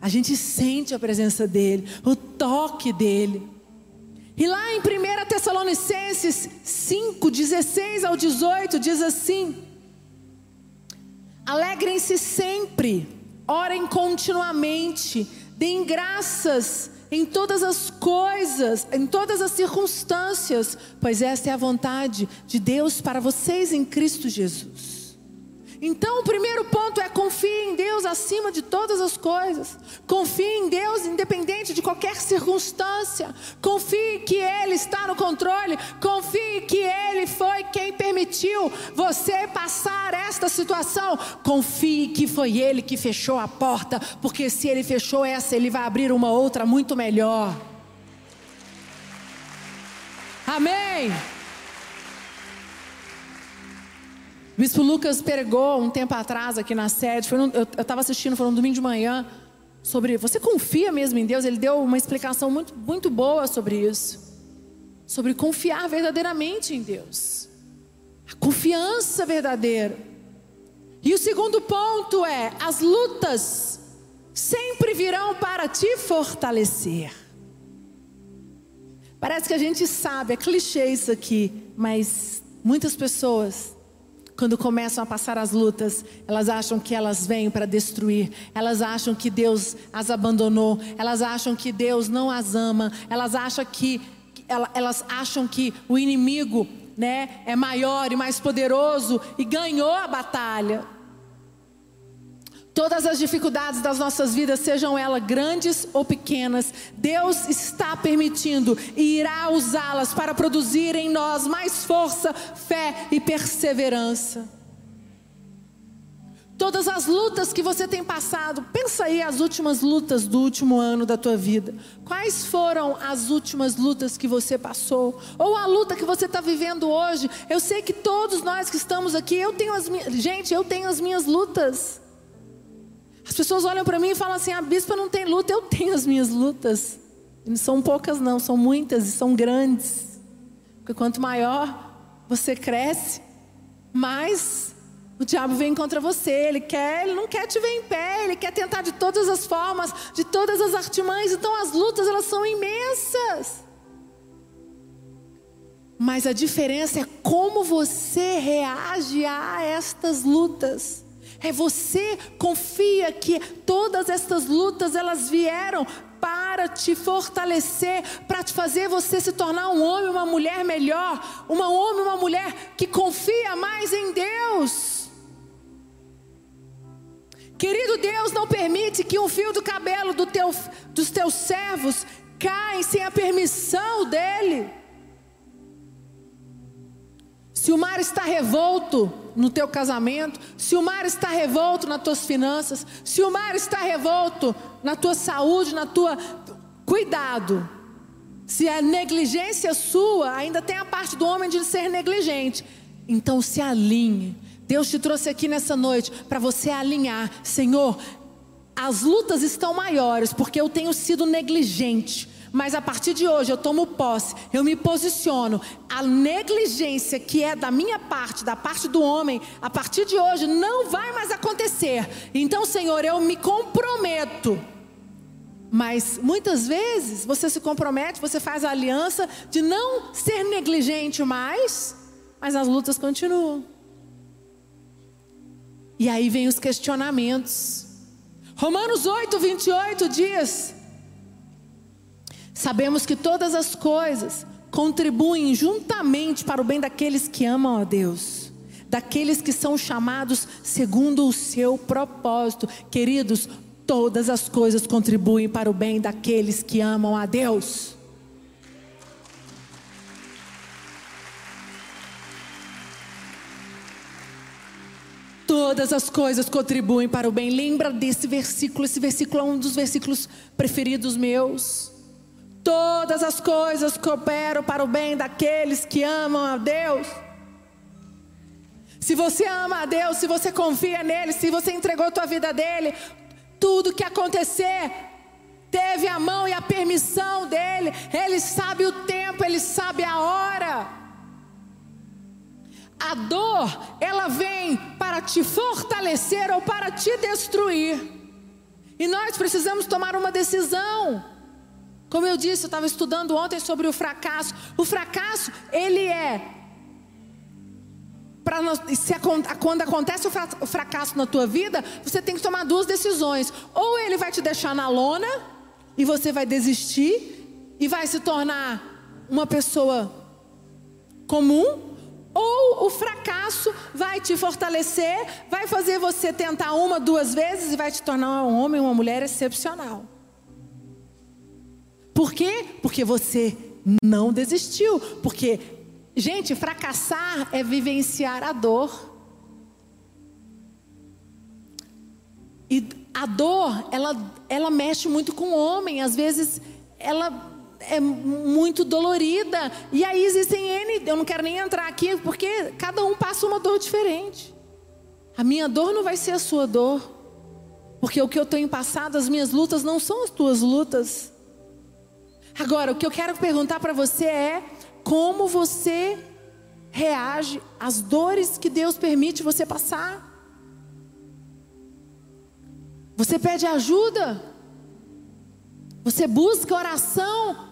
A 0.00 0.08
gente 0.10 0.36
sente 0.36 0.94
a 0.94 0.98
presença 0.98 1.48
dele, 1.48 1.88
o 2.04 2.14
toque 2.14 2.92
dele. 2.92 3.48
E 4.36 4.46
lá 4.46 4.74
em 4.74 4.80
1 4.80 4.82
Tessalonicenses 5.26 6.50
5, 6.62 7.30
16 7.30 8.04
ao 8.04 8.14
18, 8.14 8.78
diz 8.78 9.00
assim: 9.00 9.56
Alegrem-se 11.46 12.16
sempre 12.18 13.06
Orem 13.46 13.86
continuamente, 13.86 15.26
deem 15.58 15.84
graças 15.84 16.90
em 17.10 17.26
todas 17.26 17.62
as 17.62 17.90
coisas, 17.90 18.86
em 18.90 19.06
todas 19.06 19.42
as 19.42 19.52
circunstâncias, 19.52 20.78
pois 20.98 21.20
esta 21.20 21.50
é 21.50 21.52
a 21.52 21.56
vontade 21.58 22.26
de 22.46 22.58
Deus 22.58 23.02
para 23.02 23.20
vocês 23.20 23.70
em 23.70 23.84
Cristo 23.84 24.30
Jesus. 24.30 24.93
Então, 25.80 26.20
o 26.20 26.24
primeiro 26.24 26.64
ponto 26.66 27.00
é 27.00 27.08
confie 27.08 27.70
em 27.70 27.74
Deus 27.74 28.04
acima 28.04 28.52
de 28.52 28.62
todas 28.62 29.00
as 29.00 29.16
coisas. 29.16 29.76
Confie 30.06 30.42
em 30.42 30.68
Deus 30.68 31.04
independente 31.04 31.74
de 31.74 31.82
qualquer 31.82 32.16
circunstância. 32.16 33.34
Confie 33.60 34.20
que 34.20 34.36
Ele 34.36 34.74
está 34.74 35.06
no 35.06 35.16
controle. 35.16 35.78
Confie 36.00 36.62
que 36.62 36.78
Ele 36.78 37.26
foi 37.26 37.64
quem 37.64 37.92
permitiu 37.92 38.70
você 38.94 39.46
passar 39.48 40.14
esta 40.14 40.48
situação. 40.48 41.18
Confie 41.42 42.08
que 42.08 42.26
foi 42.26 42.58
Ele 42.58 42.82
que 42.82 42.96
fechou 42.96 43.38
a 43.38 43.48
porta, 43.48 44.00
porque 44.22 44.48
se 44.48 44.68
Ele 44.68 44.82
fechou 44.82 45.24
essa, 45.24 45.56
Ele 45.56 45.70
vai 45.70 45.82
abrir 45.82 46.12
uma 46.12 46.30
outra 46.30 46.64
muito 46.64 46.94
melhor. 46.96 47.54
Amém. 50.46 51.10
O 54.56 54.60
Bispo 54.60 54.82
Lucas 54.82 55.20
pregou 55.20 55.80
um 55.80 55.90
tempo 55.90 56.14
atrás 56.14 56.56
aqui 56.58 56.76
na 56.76 56.88
sede, 56.88 57.32
num, 57.34 57.50
eu 57.50 57.64
estava 57.64 58.00
assistindo, 58.00 58.36
foi 58.36 58.46
um 58.46 58.54
domingo 58.54 58.74
de 58.74 58.80
manhã, 58.80 59.26
sobre 59.82 60.16
você 60.16 60.38
confia 60.38 60.92
mesmo 60.92 61.18
em 61.18 61.26
Deus? 61.26 61.44
Ele 61.44 61.58
deu 61.58 61.80
uma 61.82 61.98
explicação 61.98 62.52
muito, 62.52 62.72
muito 62.74 63.10
boa 63.10 63.48
sobre 63.48 63.80
isso. 63.80 64.32
Sobre 65.06 65.34
confiar 65.34 65.88
verdadeiramente 65.88 66.72
em 66.72 66.82
Deus. 66.82 67.48
A 68.30 68.34
confiança 68.36 69.26
verdadeira. 69.26 69.98
E 71.02 71.12
o 71.12 71.18
segundo 71.18 71.60
ponto 71.60 72.24
é: 72.24 72.52
as 72.60 72.80
lutas 72.80 73.80
sempre 74.32 74.94
virão 74.94 75.34
para 75.34 75.68
te 75.68 75.96
fortalecer. 75.98 77.12
Parece 79.18 79.48
que 79.48 79.54
a 79.54 79.58
gente 79.58 79.86
sabe, 79.86 80.34
é 80.34 80.36
clichê 80.36 80.86
isso 80.86 81.10
aqui, 81.10 81.52
mas 81.76 82.42
muitas 82.62 82.94
pessoas 82.94 83.74
quando 84.36 84.58
começam 84.58 85.02
a 85.04 85.06
passar 85.06 85.38
as 85.38 85.52
lutas, 85.52 86.04
elas 86.26 86.48
acham 86.48 86.80
que 86.80 86.94
elas 86.94 87.26
vêm 87.26 87.50
para 87.50 87.66
destruir, 87.66 88.30
elas 88.54 88.82
acham 88.82 89.14
que 89.14 89.30
Deus 89.30 89.76
as 89.92 90.10
abandonou, 90.10 90.78
elas 90.98 91.22
acham 91.22 91.54
que 91.54 91.70
Deus 91.70 92.08
não 92.08 92.30
as 92.30 92.54
ama, 92.54 92.92
elas 93.08 93.34
acham 93.34 93.64
que 93.64 94.00
elas 94.74 95.04
acham 95.08 95.48
que 95.48 95.72
o 95.88 95.98
inimigo, 95.98 96.66
né, 96.96 97.40
é 97.46 97.56
maior 97.56 98.12
e 98.12 98.16
mais 98.16 98.38
poderoso 98.38 99.20
e 99.38 99.44
ganhou 99.44 99.92
a 99.92 100.06
batalha. 100.06 100.93
Todas 102.74 103.06
as 103.06 103.20
dificuldades 103.20 103.80
das 103.80 104.00
nossas 104.00 104.34
vidas, 104.34 104.58
sejam 104.58 104.98
elas 104.98 105.22
grandes 105.22 105.86
ou 105.92 106.04
pequenas, 106.04 106.74
Deus 106.96 107.48
está 107.48 107.96
permitindo 107.96 108.76
e 108.96 109.20
irá 109.20 109.48
usá-las 109.48 110.12
para 110.12 110.34
produzir 110.34 110.96
em 110.96 111.08
nós 111.08 111.46
mais 111.46 111.84
força, 111.84 112.32
fé 112.32 113.06
e 113.12 113.20
perseverança. 113.20 114.48
Todas 116.58 116.88
as 116.88 117.06
lutas 117.06 117.52
que 117.52 117.62
você 117.62 117.86
tem 117.86 118.02
passado, 118.02 118.64
pensa 118.72 119.04
aí 119.04 119.22
as 119.22 119.38
últimas 119.38 119.80
lutas 119.80 120.26
do 120.26 120.40
último 120.40 120.78
ano 120.78 121.06
da 121.06 121.16
tua 121.16 121.36
vida. 121.36 121.74
Quais 122.04 122.46
foram 122.46 122.96
as 122.96 123.30
últimas 123.30 123.76
lutas 123.76 124.16
que 124.16 124.26
você 124.26 124.58
passou? 124.58 125.20
Ou 125.38 125.56
a 125.56 125.66
luta 125.66 125.94
que 125.94 126.04
você 126.04 126.26
está 126.26 126.40
vivendo 126.40 126.88
hoje? 126.88 127.30
Eu 127.48 127.60
sei 127.60 127.82
que 127.82 127.92
todos 127.92 128.42
nós 128.42 128.68
que 128.68 128.76
estamos 128.76 129.14
aqui, 129.14 129.36
eu 129.36 129.52
tenho 129.52 129.74
as 129.74 129.88
minhas. 129.88 130.12
Gente, 130.14 130.54
eu 130.54 130.64
tenho 130.64 130.88
as 130.88 131.00
minhas 131.00 131.24
lutas. 131.24 132.03
As 133.26 133.34
pessoas 133.34 133.64
olham 133.64 133.84
para 133.84 133.98
mim 133.98 134.10
e 134.10 134.14
falam 134.14 134.34
assim: 134.34 134.52
a 134.52 134.60
bispa 134.60 134.94
não 134.94 135.08
tem 135.08 135.24
luta, 135.24 135.52
eu 135.52 135.62
tenho 135.62 135.94
as 135.94 136.06
minhas 136.06 136.28
lutas. 136.28 136.98
E 137.44 137.50
não 137.50 137.56
são 137.56 137.82
poucas, 137.82 138.20
não, 138.20 138.38
são 138.38 138.56
muitas 138.56 139.06
e 139.06 139.12
são 139.12 139.34
grandes. 139.34 140.20
Porque 140.78 140.94
quanto 140.94 141.20
maior 141.20 141.92
você 142.28 142.54
cresce, 142.54 143.20
mais 143.92 144.74
o 145.18 145.24
diabo 145.24 145.54
vem 145.54 145.74
contra 145.74 146.00
você. 146.00 146.30
Ele 146.30 146.60
quer, 146.60 147.04
ele 147.04 147.14
não 147.14 147.28
quer 147.28 147.46
te 147.46 147.58
ver 147.60 147.68
em 147.68 147.82
pé, 147.84 148.24
ele 148.24 148.36
quer 148.36 148.52
tentar 148.52 148.82
de 148.82 148.92
todas 148.92 149.28
as 149.28 149.46
formas, 149.46 149.92
de 150.12 150.24
todas 150.24 150.60
as 150.60 150.74
artimanhas. 150.74 151.32
Então 151.32 151.62
as 151.62 151.72
lutas 151.72 152.06
elas 152.06 152.24
são 152.24 152.44
imensas. 152.44 153.64
Mas 155.98 156.26
a 156.26 156.32
diferença 156.32 157.00
é 157.00 157.06
como 157.22 157.62
você 157.62 158.38
reage 158.38 159.24
a 159.24 159.62
estas 159.62 160.24
lutas. 160.24 161.03
É 161.44 161.52
você 161.52 162.18
confia 162.38 163.12
que 163.12 163.38
todas 163.38 164.08
essas 164.08 164.46
lutas 164.46 164.96
elas 164.96 165.28
vieram 165.28 165.86
para 166.18 166.66
te 166.66 166.94
fortalecer, 166.94 168.02
para 168.26 168.42
te 168.42 168.50
fazer 168.54 168.88
você 168.88 169.20
se 169.20 169.30
tornar 169.30 169.68
um 169.68 169.84
homem, 169.84 170.08
uma 170.08 170.24
mulher 170.24 170.64
melhor, 170.64 171.44
uma 171.46 171.68
homem, 171.68 172.00
uma 172.02 172.16
mulher 172.16 172.72
que 172.78 172.86
confia 172.86 173.54
mais 173.54 173.92
em 173.92 174.12
Deus. 174.12 175.10
Querido 177.58 177.98
Deus, 177.98 178.32
não 178.32 178.48
permite 178.48 179.04
que 179.04 179.18
um 179.18 179.28
fio 179.28 179.52
do 179.52 179.62
cabelo 179.62 180.14
do 180.14 180.24
teu, 180.24 180.50
dos 180.94 181.10
teus 181.10 181.34
servos 181.34 182.06
caia 182.38 182.82
sem 182.82 183.02
a 183.02 183.10
permissão 183.10 184.06
dele. 184.06 184.70
Se 187.64 187.72
o 187.72 187.78
mar 187.78 187.98
está 187.98 188.20
revolto 188.24 189.10
no 189.34 189.48
teu 189.48 189.66
casamento, 189.66 190.38
se 190.54 190.76
o 190.76 190.82
mar 190.82 191.06
está 191.06 191.28
revolto 191.28 191.86
nas 191.86 192.02
tuas 192.02 192.26
finanças, 192.26 192.86
se 193.02 193.22
o 193.22 193.30
mar 193.30 193.54
está 193.54 193.78
revolto 193.78 194.54
na 194.82 194.94
tua 194.94 195.14
saúde, 195.14 195.74
na 195.74 195.86
tua 195.86 196.18
cuidado. 196.84 197.66
Se 198.46 198.68
a 198.68 198.82
negligência 198.82 199.72
sua, 199.72 200.34
ainda 200.36 200.60
tem 200.60 200.76
a 200.76 200.84
parte 200.84 201.16
do 201.16 201.24
homem 201.24 201.48
de 201.48 201.64
ser 201.64 201.88
negligente. 201.88 202.62
Então 203.08 203.40
se 203.40 203.62
alinhe. 203.62 204.36
Deus 204.68 204.90
te 204.90 204.98
trouxe 204.98 205.30
aqui 205.30 205.48
nessa 205.48 205.74
noite 205.74 206.10
para 206.28 206.38
você 206.38 206.68
alinhar. 206.68 207.30
Senhor, 207.42 207.98
as 208.76 209.00
lutas 209.00 209.42
estão 209.42 209.72
maiores 209.72 210.34
porque 210.34 210.60
eu 210.60 210.68
tenho 210.68 210.92
sido 210.92 211.24
negligente 211.24 212.28
mas 212.54 212.72
a 212.72 212.80
partir 212.80 213.14
de 213.14 213.26
hoje 213.26 213.50
eu 213.50 213.56
tomo 213.56 213.84
posse, 213.84 214.32
eu 214.52 214.62
me 214.62 214.76
posiciono. 214.76 215.60
A 215.88 216.04
negligência 216.04 217.18
que 217.18 217.42
é 217.42 217.56
da 217.56 217.68
minha 217.68 217.98
parte, 217.98 218.44
da 218.44 218.54
parte 218.54 218.86
do 218.86 219.02
homem, 219.02 219.40
a 219.60 219.68
partir 219.68 220.04
de 220.04 220.16
hoje 220.16 220.46
não 220.46 220.88
vai 220.88 221.12
mais 221.12 221.32
acontecer. 221.32 222.08
Então, 222.32 222.64
Senhor, 222.64 223.04
eu 223.04 223.20
me 223.20 223.34
comprometo. 223.34 224.56
Mas 225.68 226.16
muitas 226.22 226.68
vezes 226.68 227.26
você 227.26 227.50
se 227.50 227.58
compromete, 227.58 228.20
você 228.20 228.38
faz 228.38 228.64
a 228.64 228.70
aliança 228.70 229.28
de 229.50 229.60
não 229.60 230.14
ser 230.14 230.44
negligente 230.44 231.24
mais, 231.24 231.96
mas 232.40 232.54
as 232.54 232.68
lutas 232.68 232.96
continuam. 232.96 233.64
E 235.98 236.08
aí 236.08 236.28
vem 236.28 236.46
os 236.46 236.60
questionamentos. 236.60 237.86
Romanos 238.54 239.06
8, 239.06 239.40
28 239.40 240.08
diz: 240.08 240.73
Sabemos 242.54 243.04
que 243.04 243.16
todas 243.16 243.54
as 243.54 243.74
coisas 243.74 244.46
contribuem 244.70 245.54
juntamente 245.54 246.44
para 246.44 246.62
o 246.62 246.64
bem 246.64 246.80
daqueles 246.80 247.28
que 247.28 247.44
amam 247.44 247.76
a 247.76 247.84
Deus, 247.84 248.52
daqueles 248.88 249.42
que 249.42 249.52
são 249.52 249.76
chamados 249.76 250.48
segundo 250.62 251.26
o 251.26 251.32
seu 251.32 251.76
propósito. 251.76 252.66
Queridos, 252.90 253.48
Todas 253.86 254.30
as 254.30 254.48
coisas 254.48 254.86
contribuem 254.86 255.46
para 255.46 255.68
o 255.68 255.72
bem 255.72 256.00
daqueles 256.00 256.62
que 256.62 256.80
amam 256.80 257.14
a 257.14 257.26
Deus. 257.26 257.94
Todas 265.46 265.92
as 265.92 266.08
coisas 266.08 266.48
contribuem 266.48 267.08
para 267.08 267.28
o 267.28 267.32
bem. 267.32 267.50
Lembra 267.50 267.90
desse 267.92 268.26
versículo? 268.26 268.86
Esse 268.86 268.98
versículo 268.98 269.40
é 269.40 269.44
um 269.44 269.58
dos 269.58 269.74
versículos 269.74 270.28
preferidos 270.56 271.14
meus. 271.14 271.93
Todas 272.64 273.22
as 273.22 273.38
coisas 273.40 273.98
cooperam 273.98 274.64
para 274.64 274.82
o 274.82 274.86
bem 274.86 275.14
daqueles 275.14 275.84
que 275.84 276.02
amam 276.02 276.42
a 276.42 276.56
Deus. 276.56 277.06
Se 278.98 279.14
você 279.14 279.46
ama 279.46 279.82
a 279.82 279.84
Deus, 279.84 280.16
se 280.16 280.26
você 280.26 280.50
confia 280.50 281.02
nele, 281.02 281.34
se 281.34 281.50
você 281.50 281.72
entregou 281.72 282.06
a 282.06 282.10
tua 282.10 282.24
vida 282.24 282.54
dele, 282.54 282.94
tudo 283.60 283.92
que 283.92 284.02
acontecer 284.02 284.90
teve 285.70 286.08
a 286.08 286.18
mão 286.18 286.48
e 286.48 286.54
a 286.54 286.62
permissão 286.62 287.46
dele. 287.46 287.92
Ele 288.10 288.40
sabe 288.40 288.86
o 288.86 288.92
tempo, 289.04 289.44
ele 289.44 289.60
sabe 289.60 290.02
a 290.02 290.18
hora. 290.20 290.88
A 292.98 293.14
dor, 293.14 293.68
ela 294.00 294.28
vem 294.28 294.78
para 294.98 295.20
te 295.20 295.44
fortalecer 295.44 296.50
ou 296.50 296.62
para 296.62 296.90
te 296.90 297.14
destruir. 297.18 298.00
E 298.98 299.06
nós 299.06 299.36
precisamos 299.36 299.84
tomar 299.84 300.16
uma 300.16 300.32
decisão. 300.32 301.33
Como 302.14 302.28
eu 302.28 302.36
disse, 302.36 302.62
eu 302.62 302.68
estava 302.68 302.86
estudando 302.86 303.34
ontem 303.34 303.58
sobre 303.58 303.88
o 303.88 303.92
fracasso. 303.92 304.54
O 304.76 304.84
fracasso, 304.84 305.50
ele 305.72 306.06
é 306.06 306.40
para 308.44 308.60
quando 309.58 309.82
acontece 309.82 310.28
o 310.28 310.66
fracasso 310.66 311.18
na 311.18 311.26
tua 311.26 311.44
vida, 311.44 311.82
você 312.04 312.22
tem 312.22 312.36
que 312.36 312.40
tomar 312.40 312.62
duas 312.62 312.86
decisões. 312.86 313.52
Ou 313.74 313.98
ele 313.98 314.16
vai 314.16 314.30
te 314.30 314.40
deixar 314.40 314.76
na 314.76 314.88
lona 314.88 315.26
e 315.98 316.04
você 316.04 316.30
vai 316.30 316.46
desistir 316.46 317.74
e 317.80 317.88
vai 317.88 318.06
se 318.06 318.20
tornar 318.20 319.26
uma 319.28 319.44
pessoa 319.44 320.12
comum, 321.26 321.96
ou 322.32 322.86
o 322.86 322.90
fracasso 322.90 323.74
vai 323.92 324.20
te 324.20 324.36
fortalecer, 324.36 325.26
vai 325.50 325.66
fazer 325.66 325.98
você 325.98 326.32
tentar 326.32 326.74
uma, 326.74 327.00
duas 327.00 327.34
vezes 327.34 327.72
e 327.72 327.76
vai 327.76 327.90
te 327.90 328.02
tornar 328.02 328.44
um 328.44 328.56
homem, 328.56 328.80
uma 328.80 328.94
mulher 328.94 329.20
excepcional. 329.20 330.13
Por 332.14 332.32
quê? 332.32 332.64
Porque 332.80 333.04
você 333.04 333.56
não 334.02 334.32
desistiu, 334.32 335.00
porque 335.22 335.60
Gente, 336.16 336.54
fracassar 336.54 337.48
é 337.50 337.64
vivenciar 337.64 338.42
a 338.44 338.52
dor. 338.52 339.12
E 342.70 342.86
a 343.12 343.26
dor, 343.26 343.88
ela, 343.90 344.16
ela 344.48 344.70
mexe 344.70 345.08
muito 345.08 345.34
com 345.34 345.50
o 345.50 345.58
homem, 345.58 346.02
às 346.02 346.14
vezes 346.14 346.60
ela 346.98 347.50
é 347.80 347.98
muito 347.98 348.84
dolorida. 348.84 349.72
E 349.92 350.04
aí 350.04 350.24
existem 350.24 350.68
N, 350.68 351.02
eu 351.04 351.16
não 351.16 351.24
quero 351.24 351.42
nem 351.42 351.58
entrar 351.58 351.88
aqui, 351.88 352.16
porque 352.18 352.72
cada 352.78 353.04
um 353.04 353.16
passa 353.16 353.44
uma 353.46 353.58
dor 353.58 353.78
diferente. 353.80 354.54
A 355.36 355.42
minha 355.42 355.68
dor 355.68 355.92
não 355.92 356.04
vai 356.04 356.16
ser 356.16 356.30
a 356.30 356.38
sua 356.38 356.64
dor, 356.64 357.02
porque 358.00 358.22
o 358.22 358.28
que 358.28 358.38
eu 358.38 358.46
tenho 358.46 358.68
passado, 358.68 359.18
as 359.18 359.28
minhas 359.28 359.50
lutas 359.50 359.82
não 359.82 359.98
são 359.98 360.22
as 360.22 360.30
tuas 360.30 360.60
lutas. 360.60 361.32
Agora, 362.58 362.92
o 362.92 362.94
que 362.94 363.06
eu 363.06 363.10
quero 363.10 363.36
perguntar 363.36 363.80
para 363.80 363.92
você 363.92 364.26
é: 364.26 364.62
como 365.02 365.46
você 365.46 366.18
reage 366.94 367.60
às 367.78 368.00
dores 368.00 368.56
que 368.56 368.70
Deus 368.70 368.96
permite 368.96 369.42
você 369.42 369.66
passar. 369.66 370.32
Você 373.16 373.36
pede 373.36 373.66
ajuda, 373.66 374.40
você 376.04 376.26
busca 376.28 376.74
oração, 376.74 377.68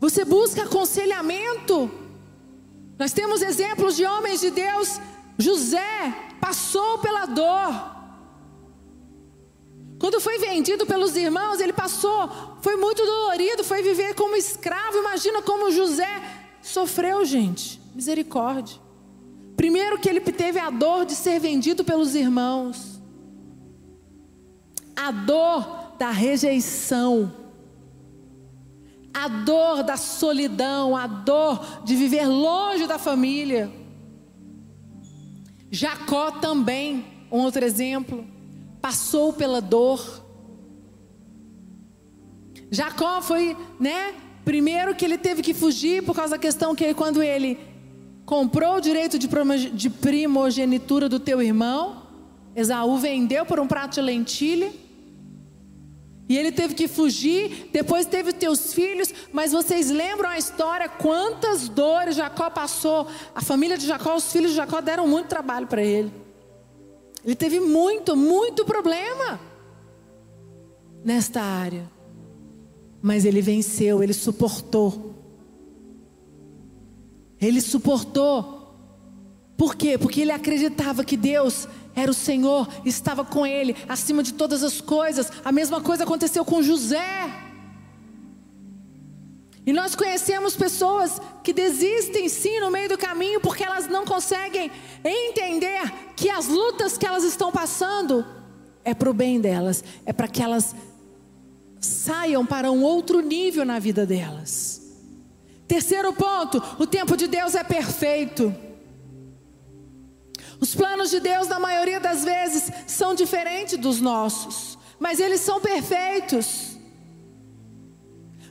você 0.00 0.24
busca 0.24 0.64
aconselhamento. 0.64 1.88
Nós 2.98 3.12
temos 3.12 3.40
exemplos 3.40 3.94
de 3.94 4.04
homens 4.04 4.40
de 4.40 4.50
Deus. 4.50 5.00
José 5.38 6.12
passou 6.40 6.98
pela 6.98 7.26
dor. 7.26 7.97
Quando 9.98 10.20
foi 10.20 10.38
vendido 10.38 10.86
pelos 10.86 11.16
irmãos, 11.16 11.60
ele 11.60 11.72
passou, 11.72 12.30
foi 12.60 12.76
muito 12.76 13.04
dolorido, 13.04 13.64
foi 13.64 13.82
viver 13.82 14.14
como 14.14 14.36
escravo. 14.36 14.98
Imagina 14.98 15.42
como 15.42 15.72
José 15.72 16.22
sofreu, 16.62 17.24
gente. 17.24 17.80
Misericórdia. 17.94 18.76
Primeiro 19.56 19.98
que 19.98 20.08
ele 20.08 20.20
teve 20.20 20.60
a 20.60 20.70
dor 20.70 21.04
de 21.04 21.16
ser 21.16 21.40
vendido 21.40 21.82
pelos 21.84 22.14
irmãos. 22.14 23.00
A 24.94 25.10
dor 25.10 25.96
da 25.98 26.10
rejeição. 26.10 27.34
A 29.12 29.26
dor 29.26 29.82
da 29.82 29.96
solidão, 29.96 30.96
a 30.96 31.08
dor 31.08 31.82
de 31.82 31.96
viver 31.96 32.28
longe 32.28 32.86
da 32.86 32.98
família. 32.98 33.68
Jacó 35.72 36.30
também, 36.30 37.04
um 37.32 37.40
outro 37.40 37.64
exemplo 37.64 38.37
passou 38.88 39.34
pela 39.34 39.60
dor. 39.60 40.00
Jacó 42.70 43.20
foi, 43.20 43.54
né? 43.78 44.14
Primeiro 44.46 44.94
que 44.94 45.04
ele 45.04 45.18
teve 45.18 45.42
que 45.42 45.52
fugir 45.52 46.02
por 46.02 46.16
causa 46.16 46.36
da 46.36 46.38
questão 46.38 46.74
que 46.74 46.84
ele, 46.84 46.94
quando 46.94 47.22
ele 47.22 47.58
comprou 48.24 48.76
o 48.76 48.80
direito 48.80 49.18
de 49.18 49.90
primogenitura 49.90 51.06
do 51.06 51.20
teu 51.20 51.42
irmão, 51.42 52.02
Esaú 52.56 52.96
vendeu 52.96 53.44
por 53.44 53.60
um 53.60 53.66
prato 53.66 53.96
de 53.96 54.00
lentilha. 54.00 54.72
E 56.26 56.38
ele 56.38 56.50
teve 56.50 56.72
que 56.72 56.88
fugir, 56.88 57.68
depois 57.70 58.06
teve 58.06 58.32
teus 58.32 58.72
filhos, 58.72 59.12
mas 59.30 59.52
vocês 59.52 59.90
lembram 59.90 60.30
a 60.30 60.38
história 60.38 60.88
quantas 60.88 61.68
dores 61.68 62.16
Jacó 62.16 62.48
passou? 62.48 63.06
A 63.34 63.42
família 63.42 63.76
de 63.76 63.86
Jacó, 63.86 64.16
os 64.16 64.32
filhos 64.32 64.52
de 64.52 64.56
Jacó 64.56 64.80
deram 64.80 65.06
muito 65.06 65.26
trabalho 65.26 65.66
para 65.66 65.82
ele. 65.82 66.10
Ele 67.28 67.36
teve 67.36 67.60
muito, 67.60 68.16
muito 68.16 68.64
problema 68.64 69.38
nesta 71.04 71.42
área. 71.42 71.86
Mas 73.02 73.26
ele 73.26 73.42
venceu, 73.42 74.02
ele 74.02 74.14
suportou. 74.14 75.14
Ele 77.38 77.60
suportou. 77.60 78.74
Por 79.58 79.74
quê? 79.74 79.98
Porque 79.98 80.22
ele 80.22 80.32
acreditava 80.32 81.04
que 81.04 81.18
Deus 81.18 81.68
era 81.94 82.10
o 82.10 82.14
Senhor, 82.14 82.66
estava 82.86 83.22
com 83.22 83.46
ele, 83.46 83.76
acima 83.86 84.22
de 84.22 84.32
todas 84.32 84.62
as 84.62 84.80
coisas. 84.80 85.30
A 85.44 85.52
mesma 85.52 85.82
coisa 85.82 86.04
aconteceu 86.04 86.46
com 86.46 86.62
José. 86.62 86.98
E 89.68 89.72
nós 89.74 89.94
conhecemos 89.94 90.56
pessoas 90.56 91.20
que 91.44 91.52
desistem 91.52 92.26
sim 92.26 92.58
no 92.58 92.70
meio 92.70 92.88
do 92.88 92.96
caminho 92.96 93.38
porque 93.38 93.62
elas 93.62 93.86
não 93.86 94.02
conseguem 94.02 94.72
entender 95.04 95.92
que 96.16 96.30
as 96.30 96.48
lutas 96.48 96.96
que 96.96 97.06
elas 97.06 97.22
estão 97.22 97.52
passando 97.52 98.24
é 98.82 98.94
para 98.94 99.10
o 99.10 99.12
bem 99.12 99.38
delas, 99.38 99.84
é 100.06 100.12
para 100.14 100.26
que 100.26 100.42
elas 100.42 100.74
saiam 101.78 102.46
para 102.46 102.72
um 102.72 102.82
outro 102.82 103.20
nível 103.20 103.62
na 103.66 103.78
vida 103.78 104.06
delas. 104.06 104.80
Terceiro 105.66 106.14
ponto: 106.14 106.62
o 106.78 106.86
tempo 106.86 107.14
de 107.14 107.26
Deus 107.26 107.54
é 107.54 107.62
perfeito. 107.62 108.54
Os 110.58 110.74
planos 110.74 111.10
de 111.10 111.20
Deus, 111.20 111.46
na 111.46 111.60
maioria 111.60 112.00
das 112.00 112.24
vezes, 112.24 112.72
são 112.86 113.14
diferentes 113.14 113.76
dos 113.76 114.00
nossos, 114.00 114.78
mas 114.98 115.20
eles 115.20 115.42
são 115.42 115.60
perfeitos. 115.60 116.77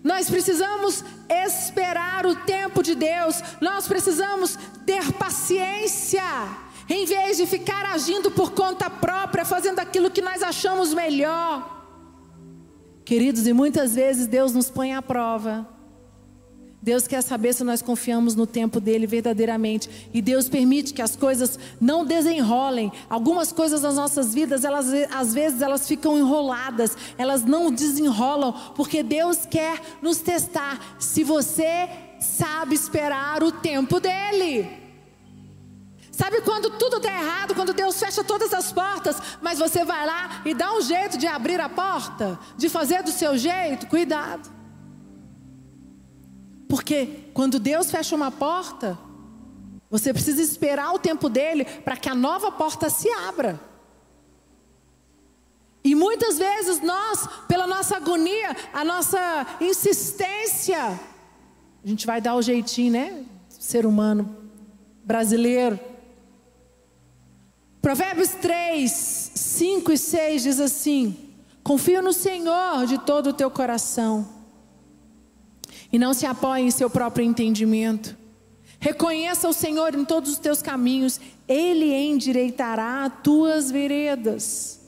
Nós 0.07 0.29
precisamos 0.29 1.03
esperar 1.27 2.25
o 2.25 2.33
tempo 2.33 2.81
de 2.81 2.95
Deus, 2.95 3.43
nós 3.59 3.89
precisamos 3.89 4.57
ter 4.85 5.11
paciência, 5.11 6.23
em 6.89 7.05
vez 7.05 7.35
de 7.35 7.45
ficar 7.45 7.85
agindo 7.87 8.31
por 8.31 8.53
conta 8.53 8.89
própria, 8.89 9.43
fazendo 9.43 9.79
aquilo 9.79 10.09
que 10.09 10.21
nós 10.21 10.41
achamos 10.41 10.93
melhor. 10.93 11.75
Queridos, 13.03 13.45
e 13.47 13.51
muitas 13.51 13.95
vezes 13.95 14.27
Deus 14.27 14.53
nos 14.53 14.69
põe 14.69 14.93
à 14.93 15.01
prova. 15.01 15.67
Deus 16.87 17.05
quer 17.05 17.21
saber 17.21 17.53
se 17.53 17.65
nós 17.65 17.81
confiamos 17.81 18.33
no 18.33 18.47
tempo 18.47 18.79
dele 18.79 19.05
verdadeiramente. 19.05 20.09
E 20.13 20.21
Deus 20.21 20.47
permite 20.47 20.93
que 20.93 21.01
as 21.01 21.17
coisas 21.17 21.59
não 21.81 22.05
desenrolem. 22.05 22.89
Algumas 23.09 23.51
coisas 23.51 23.81
das 23.81 23.95
nossas 23.95 24.33
vidas, 24.33 24.63
elas 24.63 24.85
às 25.13 25.33
vezes 25.33 25.61
elas 25.61 25.85
ficam 25.85 26.17
enroladas, 26.17 26.95
elas 27.17 27.43
não 27.43 27.69
desenrolam, 27.69 28.53
porque 28.73 29.03
Deus 29.03 29.45
quer 29.45 29.81
nos 30.01 30.19
testar 30.19 30.95
se 30.97 31.25
você 31.25 31.89
sabe 32.21 32.75
esperar 32.75 33.43
o 33.43 33.51
tempo 33.51 33.99
dele. 33.99 34.69
Sabe 36.09 36.39
quando 36.39 36.69
tudo 36.77 36.97
está 36.97 37.11
errado, 37.11 37.53
quando 37.53 37.73
Deus 37.73 37.99
fecha 37.99 38.23
todas 38.23 38.53
as 38.53 38.71
portas, 38.71 39.17
mas 39.41 39.59
você 39.59 39.83
vai 39.83 40.05
lá 40.05 40.41
e 40.45 40.53
dá 40.53 40.73
um 40.73 40.81
jeito 40.81 41.17
de 41.17 41.27
abrir 41.27 41.59
a 41.59 41.67
porta, 41.67 42.39
de 42.57 42.69
fazer 42.69 43.03
do 43.03 43.11
seu 43.11 43.37
jeito? 43.37 43.87
Cuidado. 43.87 44.56
Porque 46.67 47.29
quando 47.33 47.59
Deus 47.59 47.89
fecha 47.89 48.15
uma 48.15 48.31
porta, 48.31 48.97
você 49.89 50.13
precisa 50.13 50.41
esperar 50.41 50.93
o 50.93 50.99
tempo 50.99 51.29
dele 51.29 51.63
para 51.65 51.95
que 51.95 52.09
a 52.09 52.15
nova 52.15 52.51
porta 52.51 52.89
se 52.89 53.09
abra. 53.09 53.59
E 55.83 55.95
muitas 55.95 56.37
vezes 56.37 56.81
nós, 56.81 57.27
pela 57.47 57.65
nossa 57.65 57.95
agonia, 57.95 58.55
a 58.73 58.83
nossa 58.83 59.47
insistência, 59.61 60.99
a 61.83 61.87
gente 61.87 62.05
vai 62.05 62.19
dar 62.19 62.35
o 62.35 62.41
jeitinho, 62.41 62.91
né? 62.91 63.25
Ser 63.47 63.85
humano 63.85 64.35
brasileiro. 65.05 65.79
Provérbios 67.81 68.31
3, 68.31 68.91
5 68.91 69.91
e 69.93 69.97
6 69.97 70.43
diz 70.43 70.59
assim: 70.59 71.33
Confia 71.63 72.01
no 72.01 72.11
Senhor 72.11 72.85
de 72.85 72.97
todo 72.97 73.27
o 73.29 73.33
teu 73.33 73.49
coração 73.49 74.36
e 75.91 75.97
não 75.97 76.13
se 76.13 76.25
apoie 76.25 76.63
em 76.63 76.71
seu 76.71 76.89
próprio 76.89 77.25
entendimento. 77.25 78.15
Reconheça 78.79 79.47
o 79.47 79.53
Senhor 79.53 79.95
em 79.95 80.05
todos 80.05 80.31
os 80.31 80.37
teus 80.37 80.61
caminhos, 80.61 81.19
Ele 81.47 81.93
endireitará 81.93 83.05
as 83.05 83.13
tuas 83.23 83.71
veredas. 83.71 84.79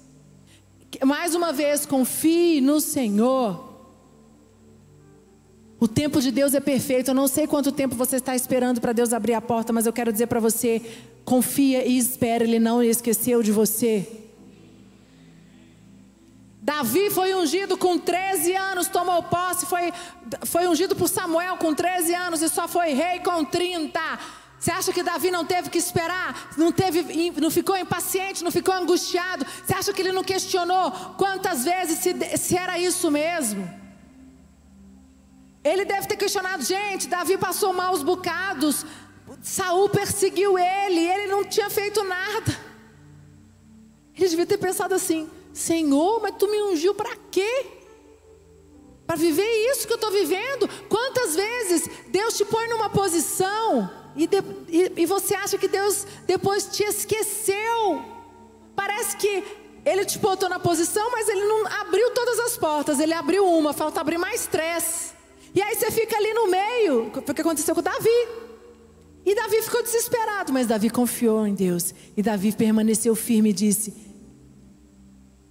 Mais 1.03 1.35
uma 1.35 1.51
vez, 1.51 1.85
confie 1.85 2.61
no 2.61 2.79
Senhor. 2.79 3.67
O 5.79 5.87
tempo 5.87 6.19
de 6.19 6.29
Deus 6.29 6.53
é 6.53 6.59
perfeito. 6.59 7.11
Eu 7.11 7.15
não 7.15 7.27
sei 7.27 7.47
quanto 7.47 7.71
tempo 7.71 7.95
você 7.95 8.17
está 8.17 8.35
esperando 8.35 8.81
para 8.81 8.91
Deus 8.91 9.13
abrir 9.13 9.33
a 9.33 9.41
porta, 9.41 9.71
mas 9.71 9.85
eu 9.85 9.93
quero 9.93 10.11
dizer 10.11 10.27
para 10.27 10.39
você: 10.39 10.81
confia 11.23 11.85
e 11.85 11.97
espera, 11.97 12.43
Ele 12.43 12.59
não 12.59 12.83
esqueceu 12.83 13.41
de 13.41 13.51
você. 13.51 14.18
Davi 16.69 17.09
foi 17.09 17.33
ungido 17.33 17.75
com 17.75 17.97
13 17.97 18.55
anos, 18.55 18.87
tomou 18.87 19.23
posse, 19.23 19.65
foi, 19.65 19.91
foi 20.45 20.67
ungido 20.67 20.95
por 20.95 21.09
Samuel 21.09 21.57
com 21.57 21.73
13 21.73 22.13
anos 22.13 22.43
e 22.43 22.47
só 22.47 22.67
foi 22.67 22.89
rei 22.93 23.21
com 23.21 23.43
30. 23.43 23.99
Você 24.59 24.69
acha 24.69 24.93
que 24.93 25.01
Davi 25.01 25.31
não 25.31 25.43
teve 25.43 25.71
que 25.71 25.79
esperar? 25.79 26.51
Não, 26.55 26.71
teve, 26.71 27.31
não 27.41 27.49
ficou 27.49 27.75
impaciente, 27.75 28.43
não 28.43 28.51
ficou 28.51 28.71
angustiado? 28.75 29.47
Você 29.65 29.73
acha 29.73 29.91
que 29.91 29.99
ele 29.99 30.11
não 30.11 30.23
questionou 30.23 30.91
quantas 31.17 31.65
vezes 31.65 31.97
se, 31.97 32.37
se 32.37 32.55
era 32.55 32.77
isso 32.77 33.09
mesmo? 33.09 33.67
Ele 35.63 35.85
deve 35.85 36.05
ter 36.05 36.17
questionado, 36.17 36.61
gente, 36.63 37.07
Davi 37.07 37.35
passou 37.35 37.73
maus 37.73 38.03
bocados, 38.03 38.85
Saul 39.41 39.89
perseguiu 39.89 40.55
ele, 40.59 40.99
ele 40.99 41.31
não 41.31 41.43
tinha 41.43 41.69
feito 41.71 42.03
nada. 42.03 42.55
Ele 44.15 44.29
devia 44.29 44.45
ter 44.45 44.59
pensado 44.59 44.93
assim: 44.93 45.27
Senhor, 45.53 46.21
mas 46.21 46.35
tu 46.37 46.47
me 46.47 46.61
ungiu 46.61 46.93
para 46.93 47.15
quê? 47.31 47.65
Para 49.05 49.15
viver 49.15 49.47
isso 49.71 49.87
que 49.87 49.93
eu 49.93 49.95
estou 49.95 50.11
vivendo? 50.11 50.69
Quantas 50.87 51.35
vezes 51.35 51.89
Deus 52.09 52.35
te 52.37 52.45
põe 52.45 52.67
numa 52.67 52.89
posição 52.89 53.89
e, 54.15 54.27
de, 54.27 54.37
e, 54.67 54.93
e 54.97 55.05
você 55.05 55.33
acha 55.33 55.57
que 55.57 55.67
Deus 55.67 56.05
depois 56.27 56.65
te 56.65 56.83
esqueceu? 56.83 58.05
Parece 58.75 59.17
que 59.17 59.43
Ele 59.83 60.05
te 60.05 60.19
botou 60.19 60.47
na 60.47 60.59
posição, 60.59 61.09
mas 61.11 61.27
Ele 61.27 61.43
não 61.43 61.65
abriu 61.81 62.11
todas 62.11 62.39
as 62.39 62.55
portas, 62.55 62.99
Ele 62.99 63.13
abriu 63.13 63.45
uma, 63.45 63.73
falta 63.73 63.99
abrir 63.99 64.19
mais 64.19 64.45
três. 64.45 65.13
E 65.55 65.61
aí 65.61 65.75
você 65.75 65.89
fica 65.89 66.15
ali 66.15 66.31
no 66.33 66.47
meio, 66.47 67.07
o 67.07 67.33
que 67.33 67.41
aconteceu 67.41 67.73
com 67.73 67.81
Davi. 67.81 68.27
E 69.25 69.35
Davi 69.35 69.61
ficou 69.61 69.81
desesperado, 69.81 70.53
mas 70.53 70.67
Davi 70.67 70.89
confiou 70.89 71.45
em 71.47 71.53
Deus. 71.53 71.93
E 72.15 72.21
Davi 72.21 72.51
permaneceu 72.51 73.15
firme 73.15 73.49
e 73.49 73.53
disse: 73.53 74.08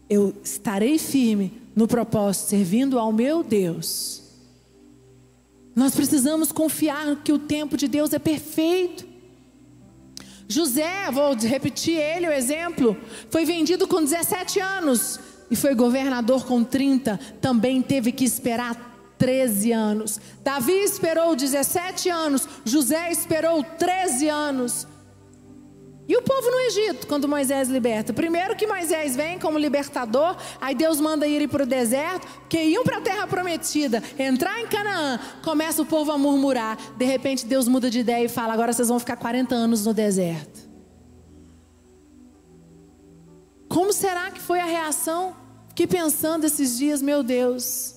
eu 0.08 0.34
estarei 0.42 0.98
firme 0.98 1.60
no 1.74 1.86
propósito, 1.86 2.48
servindo 2.48 2.98
ao 2.98 3.12
meu 3.12 3.42
Deus. 3.42 4.22
Nós 5.76 5.94
precisamos 5.94 6.50
confiar 6.50 7.22
que 7.22 7.32
o 7.32 7.38
tempo 7.38 7.76
de 7.76 7.86
Deus 7.86 8.12
é 8.12 8.18
perfeito. 8.18 9.06
José, 10.48 11.10
vou 11.12 11.34
repetir 11.34 11.98
ele 11.98 12.26
o 12.26 12.32
exemplo, 12.32 12.96
foi 13.30 13.44
vendido 13.44 13.86
com 13.86 14.02
17 14.02 14.58
anos 14.60 15.20
e 15.50 15.54
foi 15.54 15.74
governador 15.74 16.46
com 16.46 16.64
30, 16.64 17.20
também 17.40 17.82
teve 17.82 18.12
que 18.12 18.24
esperar 18.24 19.14
13 19.18 19.72
anos. 19.72 20.20
Davi 20.42 20.72
esperou 20.72 21.36
17 21.36 22.08
anos, 22.08 22.48
José 22.64 23.12
esperou 23.12 23.62
13 23.62 24.28
anos. 24.28 24.86
E 26.08 26.16
o 26.16 26.22
povo 26.22 26.50
no 26.50 26.60
Egito, 26.60 27.06
quando 27.06 27.28
Moisés 27.28 27.68
liberta? 27.68 28.14
Primeiro 28.14 28.56
que 28.56 28.66
Moisés 28.66 29.14
vem 29.14 29.38
como 29.38 29.58
libertador, 29.58 30.38
aí 30.58 30.74
Deus 30.74 30.98
manda 30.98 31.26
ir 31.26 31.46
para 31.50 31.64
o 31.64 31.66
deserto, 31.66 32.26
que 32.48 32.58
iam 32.58 32.82
para 32.82 32.96
a 32.96 33.00
terra 33.02 33.26
prometida, 33.26 34.02
entrar 34.18 34.58
em 34.58 34.66
Canaã, 34.66 35.20
começa 35.44 35.82
o 35.82 35.84
povo 35.84 36.10
a 36.10 36.16
murmurar. 36.16 36.78
De 36.96 37.04
repente 37.04 37.44
Deus 37.44 37.68
muda 37.68 37.90
de 37.90 38.00
ideia 38.00 38.24
e 38.24 38.28
fala: 38.28 38.54
agora 38.54 38.72
vocês 38.72 38.88
vão 38.88 38.98
ficar 38.98 39.16
40 39.16 39.54
anos 39.54 39.84
no 39.84 39.92
deserto. 39.92 40.66
Como 43.68 43.92
será 43.92 44.30
que 44.30 44.40
foi 44.40 44.60
a 44.60 44.64
reação? 44.64 45.36
Fiquei 45.68 45.86
pensando 45.86 46.46
esses 46.46 46.78
dias, 46.78 47.02
meu 47.02 47.22
Deus. 47.22 47.94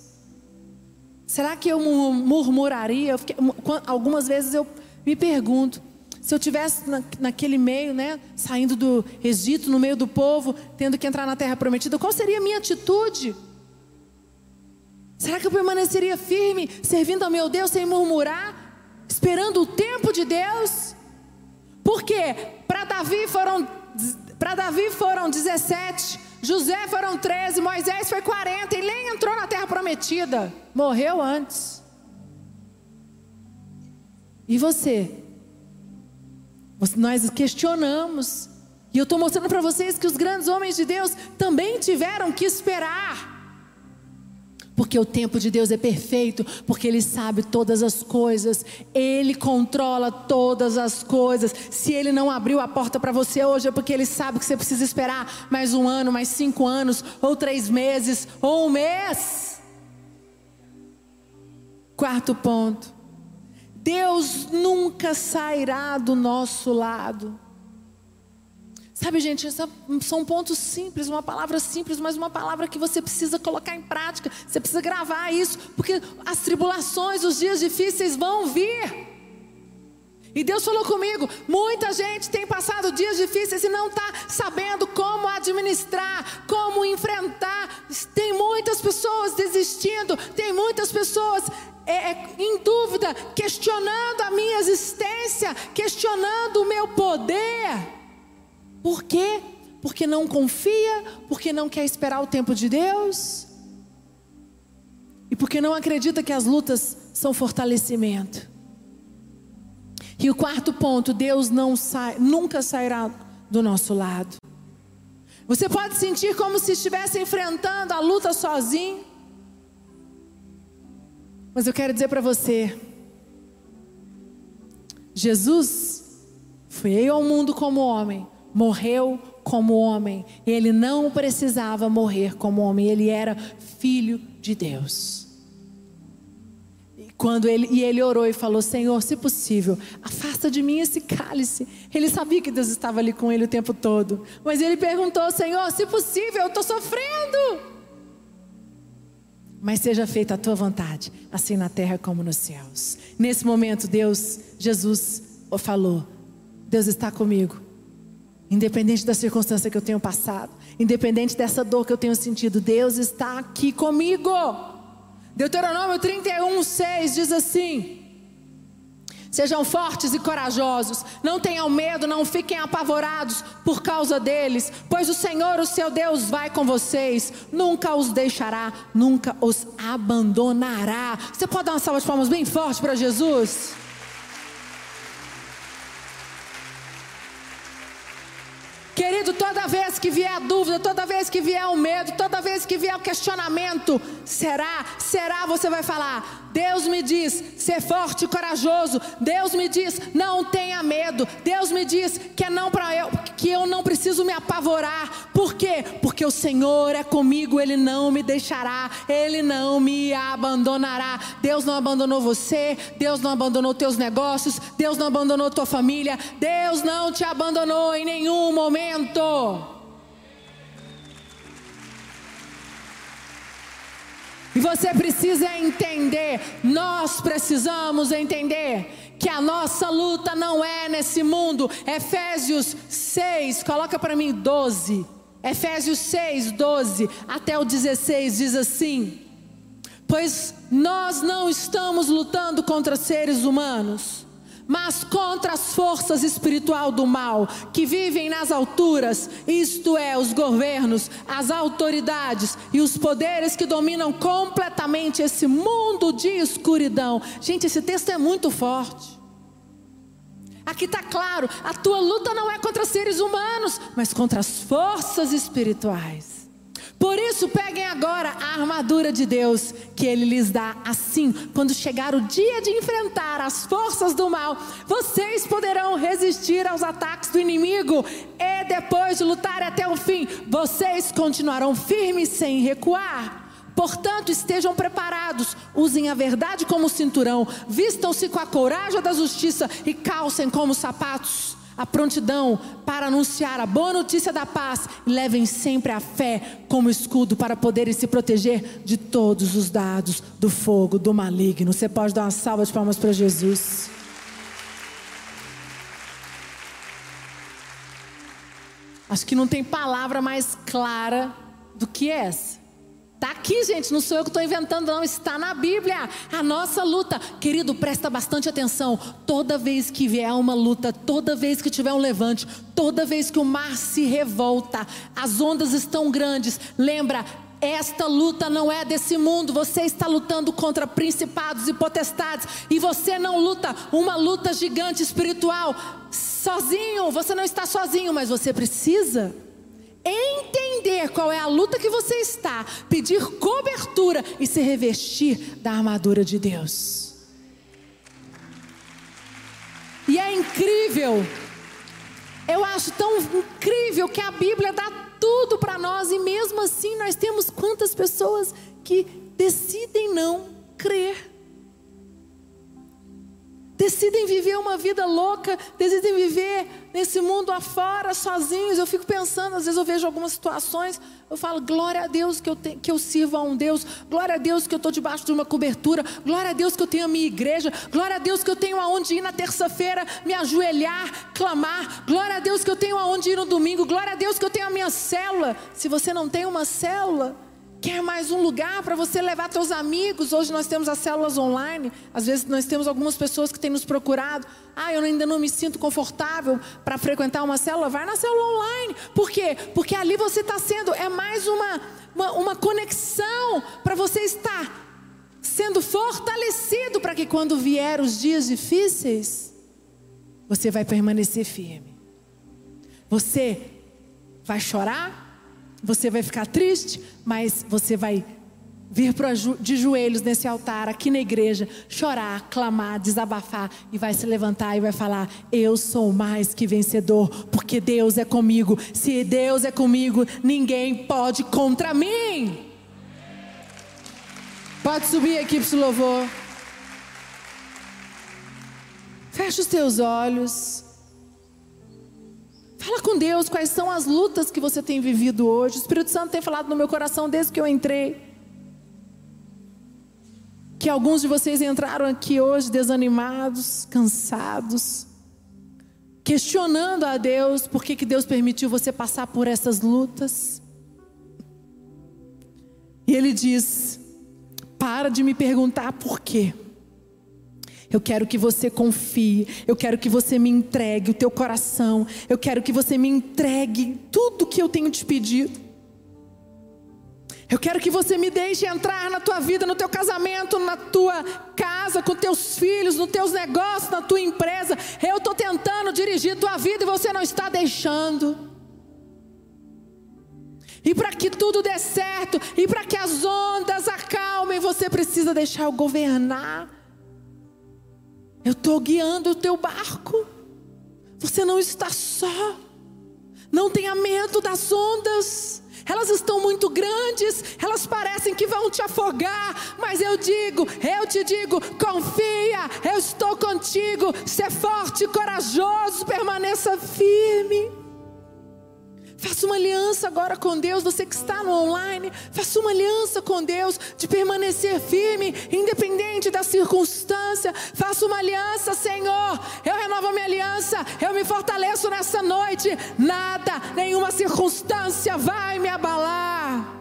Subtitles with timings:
[1.25, 3.13] Será que eu murmuraria?
[3.13, 3.37] Eu fiquei,
[3.87, 4.67] algumas vezes eu
[5.05, 5.81] me pergunto.
[6.21, 10.97] Se eu tivesse na, naquele meio, né, saindo do Egito, no meio do povo, tendo
[10.97, 13.35] que entrar na terra prometida, qual seria a minha atitude?
[15.17, 20.23] Será que eu permaneceria firme, servindo ao meu Deus sem murmurar, esperando o tempo de
[20.23, 20.95] Deus?
[21.83, 22.35] Porque
[22.67, 23.67] para Davi foram
[24.37, 29.67] para Davi foram 17, José foram 13, Moisés foi 40 e nem entrou na terra
[29.67, 31.83] prometida, morreu antes.
[34.47, 35.20] E você?
[36.95, 38.49] Nós questionamos.
[38.93, 42.43] E eu estou mostrando para vocês que os grandes homens de Deus também tiveram que
[42.43, 43.29] esperar.
[44.75, 50.11] Porque o tempo de Deus é perfeito, porque Ele sabe todas as coisas, Ele controla
[50.11, 51.53] todas as coisas.
[51.69, 54.57] Se Ele não abriu a porta para você hoje, é porque Ele sabe que você
[54.57, 59.61] precisa esperar mais um ano, mais cinco anos, ou três meses, ou um mês.
[61.95, 63.00] Quarto ponto.
[63.83, 67.39] Deus nunca sairá do nosso lado.
[68.93, 69.47] Sabe, gente,
[70.01, 74.31] são pontos simples, uma palavra simples, mas uma palavra que você precisa colocar em prática.
[74.47, 79.09] Você precisa gravar isso, porque as tribulações, os dias difíceis vão vir.
[80.35, 85.27] E Deus falou comigo: muita gente tem passado dias difíceis e não está sabendo como
[85.27, 87.87] administrar, como enfrentar.
[88.13, 91.45] Tem muitas pessoas desistindo, tem muitas pessoas
[91.91, 97.87] é, é, em dúvida, questionando a minha existência, questionando o meu poder.
[98.81, 99.41] Por quê?
[99.81, 103.47] Porque não confia, porque não quer esperar o tempo de Deus,
[105.29, 108.49] e porque não acredita que as lutas são fortalecimento.
[110.19, 113.09] E o quarto ponto, Deus não sai, nunca sairá
[113.49, 114.37] do nosso lado.
[115.47, 119.10] Você pode sentir como se estivesse enfrentando a luta sozinho.
[121.53, 122.77] Mas eu quero dizer para você:
[125.13, 126.25] Jesus
[126.69, 130.25] veio ao mundo como homem, morreu como homem.
[130.45, 133.35] Ele não precisava morrer como homem, ele era
[133.79, 135.27] filho de Deus.
[137.17, 141.67] quando ele, e ele orou e falou: Senhor, se possível, afasta de mim esse cálice.
[141.93, 144.23] Ele sabia que Deus estava ali com ele o tempo todo.
[144.43, 147.70] Mas ele perguntou: Senhor, se possível, eu estou sofrendo.
[149.61, 152.97] Mas seja feita a tua vontade, assim na terra como nos céus.
[153.19, 155.21] Nesse momento, Deus, Jesus
[155.59, 156.07] falou:
[156.67, 157.61] Deus está comigo.
[158.49, 162.97] Independente da circunstância que eu tenho passado, independente dessa dor que eu tenho sentido, Deus
[162.97, 164.31] está aqui comigo.
[165.35, 168.00] Deuteronômio 31, 6 diz assim:
[169.31, 175.13] Sejam fortes e corajosos, não tenham medo, não fiquem apavorados por causa deles, pois o
[175.13, 181.17] Senhor, o seu Deus, vai com vocês, nunca os deixará, nunca os abandonará.
[181.31, 183.73] Você pode dar uma salva de palmas bem forte para Jesus?
[188.93, 192.65] Querido, toda vez que vier a dúvida, toda vez que vier o medo, toda vez
[192.65, 194.85] que vier o questionamento, será?
[194.99, 195.45] Será?
[195.47, 199.01] Você vai falar: Deus me diz, ser forte e corajoso.
[199.19, 201.27] Deus me diz, não tenha medo.
[201.43, 205.29] Deus me diz que é não para eu, que eu não preciso me apavorar.
[205.33, 205.83] Por quê?
[206.01, 211.19] Porque o Senhor é comigo, ele não me deixará, ele não me abandonará.
[211.41, 216.83] Deus não abandonou você, Deus não abandonou teus negócios, Deus não abandonou tua família, Deus
[216.83, 219.80] não te abandonou em nenhum momento
[224.55, 231.69] E você precisa entender, nós precisamos entender que a nossa luta não é nesse mundo.
[231.85, 235.05] Efésios 6, coloca para mim 12.
[235.43, 239.21] Efésios 6, 12 até o 16 diz assim:
[240.07, 244.25] Pois nós não estamos lutando contra seres humanos
[244.71, 251.11] mas contra as forças espiritual do mal que vivem nas alturas, isto é, os governos,
[251.27, 257.21] as autoridades e os poderes que dominam completamente esse mundo de escuridão.
[257.41, 259.19] Gente, esse texto é muito forte.
[260.65, 265.33] Aqui está claro: a tua luta não é contra seres humanos, mas contra as forças
[265.33, 266.40] espirituais.
[267.01, 270.75] Por isso, peguem agora a armadura de Deus que Ele lhes dá.
[270.85, 276.83] Assim, quando chegar o dia de enfrentar as forças do mal, vocês poderão resistir aos
[276.83, 278.05] ataques do inimigo.
[278.37, 283.49] E depois de lutar até o fim, vocês continuarão firmes sem recuar.
[283.75, 289.95] Portanto, estejam preparados, usem a verdade como cinturão, vistam-se com a coragem da justiça e
[289.95, 295.91] calcem como sapatos a prontidão para anunciar a boa notícia da paz e levem sempre
[295.91, 301.11] a fé como escudo para poderem se proteger de todos os dados do fogo do
[301.11, 301.73] maligno.
[301.73, 303.89] Você pode dar uma salva de palmas para Jesus.
[309.09, 311.33] Acho que não tem palavra mais clara
[311.73, 312.60] do que essa.
[313.21, 315.03] Está aqui, gente, não sou eu que estou inventando, não.
[315.03, 316.09] Está na Bíblia.
[316.31, 317.21] A nossa luta.
[317.39, 318.99] Querido, presta bastante atenção.
[319.27, 323.37] Toda vez que vier uma luta, toda vez que tiver um levante, toda vez que
[323.37, 326.59] o mar se revolta, as ondas estão grandes.
[326.75, 327.23] Lembra,
[327.61, 329.53] esta luta não é desse mundo.
[329.53, 332.47] Você está lutando contra principados e potestades.
[332.71, 335.75] E você não luta uma luta gigante espiritual
[336.09, 337.11] sozinho.
[337.11, 339.31] Você não está sozinho, mas você precisa
[340.03, 346.25] entender qual é a luta que você está, pedir cobertura e se revestir da armadura
[346.25, 347.15] de Deus.
[350.07, 351.25] E é incrível,
[352.47, 357.15] eu acho tão incrível que a Bíblia dá tudo para nós e mesmo assim nós
[357.15, 359.03] temos quantas pessoas que
[359.37, 361.30] decidem não crer
[363.81, 368.77] decidem viver uma vida louca, decidem viver nesse mundo afora, sozinhos.
[368.77, 372.47] Eu fico pensando, às vezes eu vejo algumas situações, eu falo, glória a Deus que
[372.47, 375.25] eu, te, que eu sirvo a um Deus, glória a Deus que eu estou debaixo
[375.25, 378.43] de uma cobertura, glória a Deus que eu tenho a minha igreja, glória a Deus
[378.43, 382.75] que eu tenho aonde ir na terça-feira, me ajoelhar, clamar, glória a Deus que eu
[382.75, 385.57] tenho aonde ir no domingo, glória a Deus que eu tenho a minha célula.
[385.73, 387.35] Se você não tem uma célula,
[387.81, 390.31] Quer mais um lugar para você levar seus amigos?
[390.33, 391.91] Hoje nós temos as células online.
[392.13, 394.45] Às vezes nós temos algumas pessoas que têm nos procurado.
[394.75, 397.89] Ah, eu ainda não me sinto confortável para frequentar uma célula.
[397.89, 398.95] Vai na célula online.
[399.15, 399.57] Por quê?
[399.73, 401.81] Porque ali você está sendo, é mais uma,
[402.13, 409.55] uma, uma conexão para você estar sendo fortalecido para que quando vier os dias difíceis,
[410.47, 411.97] você vai permanecer firme.
[413.09, 413.59] Você
[414.43, 415.30] vai chorar,
[415.83, 418.23] você vai ficar triste, mas você vai
[418.91, 419.15] vir
[419.61, 424.81] de joelhos nesse altar, aqui na igreja, chorar, clamar, desabafar e vai se levantar e
[424.81, 428.77] vai falar: Eu sou mais que vencedor, porque Deus é comigo.
[428.93, 432.67] Se Deus é comigo, ninguém pode contra mim.
[434.83, 436.27] Pode subir aqui para o louvor.
[439.31, 440.90] Feche os teus olhos.
[442.81, 445.77] Fala com Deus quais são as lutas que você tem vivido hoje.
[445.77, 448.19] O Espírito Santo tem falado no meu coração desde que eu entrei.
[450.79, 455.05] Que alguns de vocês entraram aqui hoje desanimados, cansados,
[456.23, 460.59] questionando a Deus por que, que Deus permitiu você passar por essas lutas.
[463.05, 463.99] E Ele diz:
[464.79, 466.51] para de me perguntar por quê.
[467.91, 472.37] Eu quero que você confie, eu quero que você me entregue o teu coração, eu
[472.37, 475.59] quero que você me entregue tudo que eu tenho te pedido.
[477.49, 481.21] Eu quero que você me deixe entrar na tua vida, no teu casamento, na tua
[481.53, 484.77] casa, com teus filhos, nos teus negócios, na tua empresa.
[485.05, 488.49] Eu estou tentando dirigir tua vida e você não está deixando.
[490.81, 495.63] E para que tudo dê certo, e para que as ondas acalmem, você precisa deixar
[495.63, 496.80] eu governar.
[498.43, 500.25] Eu estou guiando o teu barco.
[501.19, 502.55] Você não está só.
[503.51, 505.61] Não tenha medo das ondas.
[505.85, 510.67] Elas estão muito grandes, elas parecem que vão te afogar, mas eu digo,
[510.99, 517.80] eu te digo, confia, eu estou contigo, ser forte, corajoso, permaneça firme.
[519.21, 523.43] Faça uma aliança agora com Deus, você que está no online, faça uma aliança com
[523.43, 527.53] Deus de permanecer firme, independente da circunstância.
[527.53, 529.39] Faça uma aliança, Senhor.
[529.63, 532.75] Eu renovo minha aliança, eu me fortaleço nessa noite.
[532.97, 536.79] Nada, nenhuma circunstância vai me abalar.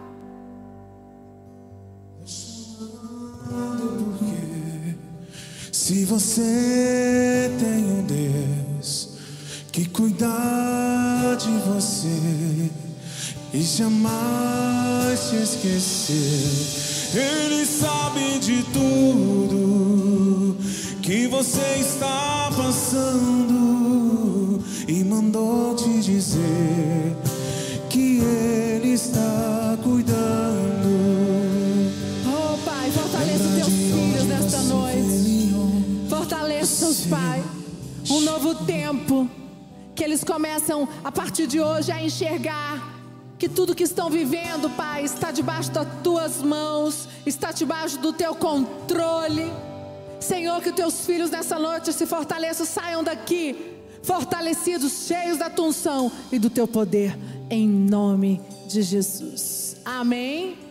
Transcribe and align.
Se 5.71 6.05
você 6.05 7.51
tem 7.59 7.85
um 7.85 8.03
Deus 8.03 9.09
que 9.71 9.87
cuidar 9.87 10.60
você 11.81 12.69
e 13.51 13.61
jamais 13.63 15.19
te 15.29 15.37
esquecer. 15.37 17.19
Ele 17.19 17.65
sabe 17.65 18.37
de 18.39 18.61
tudo 18.71 20.55
que 21.01 21.25
você 21.27 21.79
está 21.79 22.51
passando 22.55 24.63
e 24.87 25.03
mandou 25.03 25.75
te 25.75 26.01
dizer 26.01 27.17
que 27.89 28.19
Ele 28.19 28.93
está 28.93 29.75
cuidando. 29.83 30.87
Oh 32.27 32.57
Pai, 32.63 32.91
fortaleça 32.91 33.49
teus 33.55 33.69
filhos 33.69 34.27
nesta 34.27 34.61
noite. 34.61 35.51
Fortaleça-os, 36.07 37.07
Pai. 37.07 37.41
Um 38.07 38.21
novo 38.21 38.53
tempo 38.65 39.27
eles 40.11 40.25
começam 40.25 40.87
a 41.05 41.11
partir 41.11 41.47
de 41.47 41.61
hoje 41.61 41.89
a 41.89 42.03
enxergar 42.03 42.99
que 43.39 43.47
tudo 43.47 43.73
que 43.73 43.83
estão 43.83 44.09
vivendo, 44.09 44.69
Pai, 44.75 45.05
está 45.05 45.31
debaixo 45.31 45.71
das 45.71 45.87
tuas 46.03 46.41
mãos, 46.41 47.07
está 47.25 47.53
debaixo 47.53 47.97
do 47.97 48.11
teu 48.11 48.35
controle. 48.35 49.49
Senhor, 50.19 50.61
que 50.61 50.73
teus 50.73 51.05
filhos 51.05 51.31
nessa 51.31 51.57
noite 51.57 51.93
se 51.93 52.05
fortaleçam, 52.05 52.65
saiam 52.65 53.01
daqui 53.01 53.77
fortalecidos, 54.03 55.07
cheios 55.07 55.37
da 55.37 55.49
tua 55.49 55.67
unção 55.67 56.11
e 56.29 56.37
do 56.37 56.49
teu 56.49 56.67
poder, 56.67 57.17
em 57.49 57.65
nome 57.67 58.41
de 58.67 58.81
Jesus. 58.81 59.77
Amém. 59.85 60.70